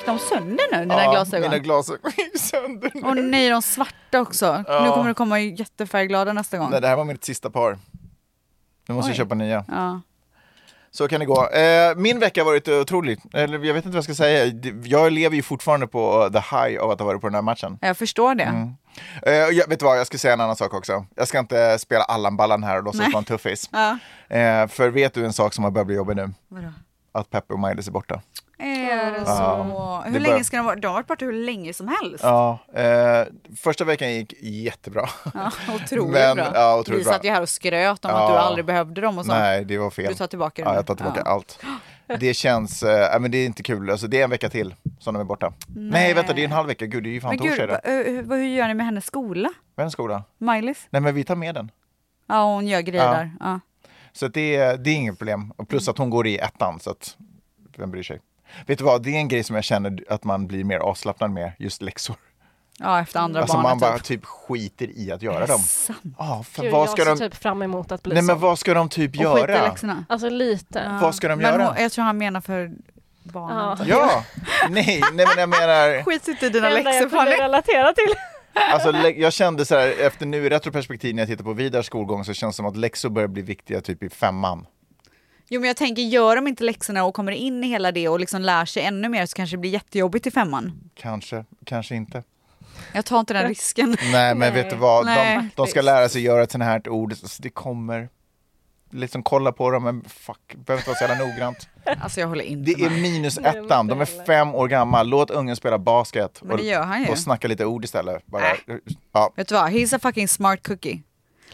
Gick 0.00 0.06
de 0.06 0.18
sönder 0.18 0.64
nu 0.72 0.78
dina 0.80 1.04
Ja, 1.04 1.10
glasögon? 1.10 1.50
Mina 1.50 1.58
glasögon 1.58 2.12
gick 2.16 2.38
sönder. 2.40 2.92
Och 3.04 3.16
nej, 3.16 3.50
de 3.50 3.62
svarta 3.62 4.20
också. 4.20 4.64
Ja. 4.68 4.84
Nu 4.84 4.90
kommer 4.90 5.08
det 5.08 5.14
komma 5.14 5.40
jättefärgglada 5.40 6.32
nästa 6.32 6.58
gång. 6.58 6.70
Nej, 6.70 6.80
det 6.80 6.88
här 6.88 6.96
var 6.96 7.04
mitt 7.04 7.24
sista 7.24 7.50
par. 7.50 7.78
Nu 8.88 8.94
måste 8.94 9.10
jag 9.10 9.14
Oj. 9.14 9.16
köpa 9.16 9.34
nya. 9.34 9.64
Ja. 9.68 10.00
Så 10.90 11.08
kan 11.08 11.20
det 11.20 11.26
gå. 11.26 11.48
Eh, 11.48 11.94
min 11.96 12.18
vecka 12.18 12.40
har 12.40 12.44
varit 12.44 12.68
otrolig. 12.68 13.20
Eller 13.32 13.58
jag 13.58 13.74
vet 13.74 13.84
inte 13.84 13.88
vad 13.88 13.96
jag 13.96 14.04
ska 14.04 14.14
säga. 14.14 14.52
Jag 14.84 15.12
lever 15.12 15.36
ju 15.36 15.42
fortfarande 15.42 15.86
på 15.86 16.30
the 16.32 16.38
high 16.38 16.80
av 16.80 16.90
att 16.90 16.98
ha 16.98 17.06
varit 17.06 17.20
på 17.20 17.26
den 17.26 17.34
här 17.34 17.42
matchen. 17.42 17.78
Jag 17.80 17.96
förstår 17.96 18.34
det. 18.34 18.44
Mm. 18.44 18.74
Eh, 19.22 19.32
jag, 19.32 19.68
vet 19.68 19.78
du 19.78 19.84
vad, 19.84 19.98
jag 19.98 20.06
ska 20.06 20.18
säga 20.18 20.34
en 20.34 20.40
annan 20.40 20.56
sak 20.56 20.74
också. 20.74 21.06
Jag 21.16 21.28
ska 21.28 21.38
inte 21.38 21.78
spela 21.78 22.04
Allan 22.04 22.36
Ballan 22.36 22.62
här 22.62 22.78
och 22.78 22.84
låtsas 22.84 23.06
vara 23.06 23.18
en 23.18 23.24
tuffis. 23.24 23.70
Ja. 23.72 23.98
Eh, 24.36 24.66
för 24.66 24.88
vet 24.88 25.14
du 25.14 25.24
en 25.24 25.32
sak 25.32 25.54
som 25.54 25.64
har 25.64 25.70
börjat 25.70 25.86
bli 25.86 25.96
jobbig 25.96 26.16
nu? 26.16 26.30
Vadå? 26.48 26.72
Att 27.12 27.30
Peppe 27.30 27.52
och 27.54 27.58
Maj-Lis 27.60 27.88
är 27.88 27.92
borta. 27.92 28.20
Är 28.90 29.12
det 29.12 29.26
så? 29.26 29.32
Ja. 29.32 30.02
Hur 30.06 30.12
Det 30.12 30.18
länge 30.18 30.34
bör- 30.36 30.42
ska 30.42 30.56
de 30.56 30.66
vara? 30.66 30.76
De 30.76 30.86
har 30.86 30.94
varit 30.94 31.06
borta 31.06 31.24
hur 31.24 31.32
länge 31.32 31.72
som 31.74 31.88
helst. 31.88 32.24
Ja, 32.24 32.58
eh, 32.74 33.24
första 33.62 33.84
veckan 33.84 34.12
gick 34.14 34.34
jättebra. 34.42 35.08
Ja, 35.34 35.50
otroligt 35.74 36.12
Men, 36.12 36.36
bra. 36.36 36.50
ja, 36.54 36.78
otroligt 36.78 37.00
Vi 37.00 37.04
bra. 37.04 37.12
satt 37.12 37.24
ju 37.24 37.30
här 37.30 37.42
och 37.42 37.48
skröt 37.48 38.04
om 38.04 38.10
Ja. 38.10 38.22
att 38.26 38.32
du 38.32 38.38
aldrig 38.38 38.64
behövde 38.64 39.00
dem 39.00 39.18
och 39.18 39.26
så. 39.26 39.32
Nej, 39.32 39.64
det 39.64 39.78
var 39.78 39.90
fel. 39.90 40.06
Du 40.08 40.14
tar 40.14 40.26
tillbaka 40.26 40.62
det 40.64 40.68
Ja, 40.70 40.74
jag 40.74 40.86
tar 40.86 40.94
tillbaka 40.94 41.22
Ja. 41.24 41.30
allt. 41.30 41.58
Det 42.20 42.34
känns, 42.34 42.82
eh, 42.82 43.20
men 43.20 43.30
det 43.30 43.38
är 43.38 43.46
inte 43.46 43.62
kul. 43.62 43.90
Alltså, 43.90 44.06
det 44.06 44.20
är 44.20 44.24
en 44.24 44.30
vecka 44.30 44.48
till 44.48 44.74
som 44.98 45.14
de 45.14 45.20
är 45.20 45.24
borta. 45.24 45.52
Nej, 45.76 46.14
vänta, 46.14 46.32
det 46.32 46.40
är 46.40 46.44
en 46.44 46.52
halv 46.52 46.68
vecka. 46.68 46.86
Gud, 46.86 47.02
det 47.04 47.08
är 47.08 47.12
ju 47.12 47.20
fan 47.20 47.28
Men 47.30 47.38
torsdag 47.38 47.56
gud, 47.56 47.64
idag. 47.64 47.74
va- 47.74 47.80
hur, 47.84 48.04
hur, 48.04 48.36
hur 48.36 48.44
gör 48.56 48.68
ni 48.68 48.74
med 48.74 48.86
hennes 48.86 49.04
skola? 49.06 49.48
Vems 49.76 49.92
skola? 49.92 50.24
Maj-Lis? 50.38 50.86
Nej, 50.90 51.02
men 51.02 51.14
vi 51.14 51.24
tar 51.24 51.36
med 51.36 51.54
den. 51.54 51.70
Ja, 52.26 52.44
hon 52.54 52.66
gör 52.68 52.80
grejer 52.80 53.04
Ja. 53.04 53.12
där. 53.12 53.30
Ja. 53.40 53.60
Så 54.12 54.28
det, 54.28 54.56
är, 54.56 54.76
det 54.76 54.90
är 54.90 54.94
inget 54.94 55.18
problem. 55.18 55.52
Och 55.56 55.68
plus 55.68 55.88
att 55.88 55.98
hon 55.98 56.10
går 56.10 56.26
i 56.26 56.38
ettan, 56.38 56.80
så 56.80 56.90
att 56.90 57.16
vem 57.76 57.90
bryr 57.90 58.02
sig? 58.02 58.20
Vet 58.66 58.78
du 58.78 58.84
vad, 58.84 59.02
det 59.02 59.10
är 59.10 59.18
en 59.18 59.28
grej 59.28 59.42
som 59.44 59.54
jag 59.56 59.64
känner 59.64 60.04
att 60.08 60.24
man 60.24 60.46
blir 60.46 60.64
mer 60.64 60.78
avslappnad 60.78 61.30
med, 61.30 61.52
just 61.58 61.82
läxor. 61.82 62.16
ja, 62.78 63.00
efter 63.00 63.20
andra 63.20 63.40
Alltså 63.40 63.56
man 63.56 63.62
barnet. 63.64 63.80
bara 63.80 63.98
typ. 63.98 64.06
typ 64.06 64.24
skiter 64.24 64.90
i 64.98 65.12
att 65.12 65.22
göra 65.22 65.46
dem. 65.46 65.58
Sant. 65.58 65.98
Ja, 66.18 66.44
för 66.50 66.62
Gud, 66.62 66.72
vad 66.72 66.80
jag 66.82 66.88
ska 66.90 67.04
ser 67.04 67.10
de... 67.10 67.18
typ 67.18 67.34
fram 67.34 67.62
emot 67.62 67.92
att 67.92 68.02
bli 68.02 68.14
Nej 68.14 68.22
så. 68.22 68.26
men 68.26 68.38
vad 68.40 68.58
ska 68.58 68.74
de 68.74 68.88
typ 68.88 69.10
Och 69.10 69.16
skita 69.16 69.38
i 69.38 69.52
göra? 69.52 69.68
läxorna. 69.68 70.04
Alltså 70.08 70.28
lite. 70.28 70.82
Ja. 70.86 70.98
Vad 71.02 71.14
ska 71.14 71.28
de 71.28 71.38
Men 71.38 71.52
göra? 71.52 71.66
hon, 71.66 71.82
jag 71.82 71.92
tror 71.92 72.04
han 72.04 72.18
menar 72.18 72.40
för 72.40 72.70
barnen. 73.22 73.56
Ja. 73.58 73.84
Ja, 73.86 74.24
nej, 74.70 75.02
nej 75.12 75.26
men 75.26 75.38
jag 75.38 75.48
menar, 75.48 76.02
Skit 76.04 76.28
inte 76.28 76.46
i 76.46 76.48
dina 76.50 76.68
Det 76.70 76.78
enda 76.78 76.90
läxor 76.90 77.02
jag 77.02 77.10
kunde 77.10 77.24
Fanny. 77.24 77.36
relatera 77.42 77.92
till. 77.92 78.14
alltså, 78.72 78.90
lä- 78.90 79.10
jag 79.10 79.32
kände 79.32 79.64
så 79.64 79.74
här, 79.78 79.94
efter 80.06 80.26
nu 80.26 80.46
i 80.46 80.50
retroperspektiv 80.50 81.14
när 81.14 81.22
jag 81.22 81.28
tittar 81.28 81.44
på 81.44 81.52
Vidars 81.52 81.86
skolgång 81.86 82.24
så 82.24 82.32
känns 82.34 82.54
det 82.54 82.56
som 82.56 82.66
att 82.66 82.76
läxor 82.76 83.08
börjar 83.10 83.28
bli 83.28 83.42
viktiga 83.42 83.80
typ 83.80 84.02
i 84.02 84.10
femman. 84.10 84.66
Jo 85.52 85.60
men 85.60 85.68
jag 85.68 85.76
tänker, 85.76 86.02
gör 86.02 86.36
de 86.36 86.46
inte 86.48 86.64
läxorna 86.64 87.04
och 87.04 87.14
kommer 87.14 87.32
in 87.32 87.64
i 87.64 87.66
hela 87.68 87.92
det 87.92 88.08
och 88.08 88.20
liksom 88.20 88.42
lär 88.42 88.64
sig 88.64 88.82
ännu 88.82 89.08
mer 89.08 89.26
så 89.26 89.34
kanske 89.36 89.56
det 89.56 89.60
blir 89.60 89.70
jättejobbigt 89.70 90.26
i 90.26 90.30
femman. 90.30 90.90
Kanske, 90.94 91.44
kanske 91.66 91.94
inte. 91.94 92.22
Jag 92.92 93.04
tar 93.04 93.20
inte 93.20 93.34
den 93.34 93.48
risken. 93.48 93.96
Nej 94.12 94.34
men 94.34 94.54
vet 94.54 94.70
du 94.70 94.76
vad, 94.76 95.06
de, 95.06 95.10
Nej, 95.14 95.48
de 95.56 95.66
ska 95.66 95.82
lära 95.82 96.08
sig 96.08 96.22
göra 96.22 96.42
ett 96.42 96.50
sånt 96.52 96.64
här 96.64 96.88
ord, 96.88 97.16
så 97.16 97.42
det 97.42 97.50
kommer. 97.50 98.08
Liksom 98.92 99.22
kolla 99.22 99.52
på 99.52 99.70
dem, 99.70 99.82
men 99.84 100.04
fuck, 100.08 100.54
behöver 100.56 100.80
inte 100.80 100.90
vara 100.90 100.98
så 100.98 101.04
jävla 101.04 101.26
noggrant. 101.26 101.68
Alltså 102.00 102.20
jag 102.20 102.28
håller 102.28 102.44
inte 102.44 102.72
Det 102.72 102.84
är 102.84 102.90
med. 102.90 103.00
minus 103.02 103.38
Nej, 103.40 103.56
ettan, 103.56 103.86
de 103.86 104.00
är 104.00 104.24
fem 104.26 104.54
år 104.54 104.68
gamla. 104.68 105.02
Låt 105.02 105.30
ungen 105.30 105.56
spela 105.56 105.78
basket 105.78 106.40
Men 106.42 106.56
det 106.56 106.62
gör 106.62 106.82
han 106.82 107.02
ju. 107.04 107.08
och 107.10 107.18
snacka 107.18 107.48
lite 107.48 107.64
ord 107.64 107.84
istället. 107.84 108.26
Bara, 108.26 108.50
Äh. 108.50 108.56
ja. 109.12 109.32
Vet 109.36 109.48
du 109.48 109.54
vad, 109.54 109.70
he's 109.70 109.96
a 109.96 109.98
fucking 110.02 110.28
smart 110.28 110.66
cookie. 110.66 111.02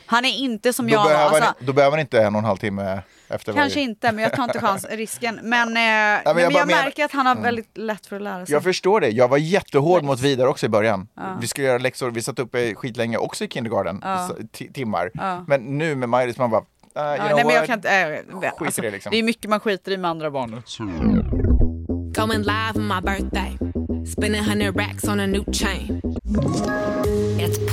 Han 0.06 0.24
är 0.24 0.38
inte 0.38 0.72
som 0.72 0.86
Då, 0.86 0.92
jag 0.92 1.06
behöver 1.08 1.36
Alltså, 1.40 1.54
då 1.64 1.72
behöver 1.72 1.96
han 1.96 2.00
inte 2.00 2.22
en 2.22 2.34
och 2.34 2.38
en 2.38 2.44
halv 2.44 2.56
timme 2.56 3.02
efter 3.28 3.52
kanske 3.52 3.78
varje- 3.78 3.88
inte, 3.90 4.12
men 4.12 4.22
jag 4.24 4.32
tar 4.32 4.44
inte 4.44 4.60
chans, 4.60 4.86
risken. 4.90 5.40
Men, 5.42 5.68
eh, 5.68 5.72
men 5.74 6.22
jag 6.24 6.40
jag, 6.52 6.52
Mm. 6.56 6.68
märker 6.68 7.04
att 7.04 7.12
han 7.12 7.26
har 7.26 7.36
väldigt 7.36 7.78
lätt 7.78 8.06
för 8.06 8.16
att 8.16 8.22
lära 8.22 8.46
sig. 8.46 8.52
Jag 8.52 8.62
förstår 8.62 9.00
det, 9.00 9.08
jag 9.08 9.28
var 9.28 9.38
jättehård 9.38 10.02
mot 10.04 10.20
Vidar 10.20 10.46
också 10.46 10.66
i 10.66 10.68
början. 10.68 11.08
Vi 11.40 11.46
skulle 11.48 11.66
göra 11.66 11.78
läxor, 11.78 12.10
vi 12.10 12.22
satt 12.22 12.38
uppe 12.38 12.74
skitlänge 12.74 13.16
också 13.16 13.44
i 13.44 13.48
kindergarten, 13.48 14.00
Ja. 14.02 14.30
timmar. 14.74 15.10
Ja. 15.14 15.44
Men 15.48 15.60
nu 15.78 15.94
med 15.94 16.08
Maj-Lis, 16.08 16.38
man 16.38 16.50
bara, 16.50 16.60
uh, 16.60 16.66
Ja, 16.94 17.16
know 17.16 17.36
nej, 17.36 17.44
men 17.44 17.54
jag 17.54 17.66
kan 17.66 17.78
inte, 17.78 17.90
äh, 17.90 18.46
alltså, 18.60 18.82
det 18.82 18.90
liksom. 18.90 19.10
det 19.10 19.16
är 19.18 19.22
mycket 19.22 19.50
man 19.50 19.60
skiter 19.60 19.92
i 19.92 19.96
med 19.96 20.10
andra 20.10 20.30
barn. 20.30 20.62
Going 22.14 22.38
live 22.42 22.72
on 22.74 22.86
my 22.88 23.00
birthday. 23.02 23.58
Spending 24.12 24.42
hundred 24.44 24.76
racks 24.76 25.04
on 25.04 25.20
a 25.20 25.26
new 25.26 25.44
chain. 25.52 26.00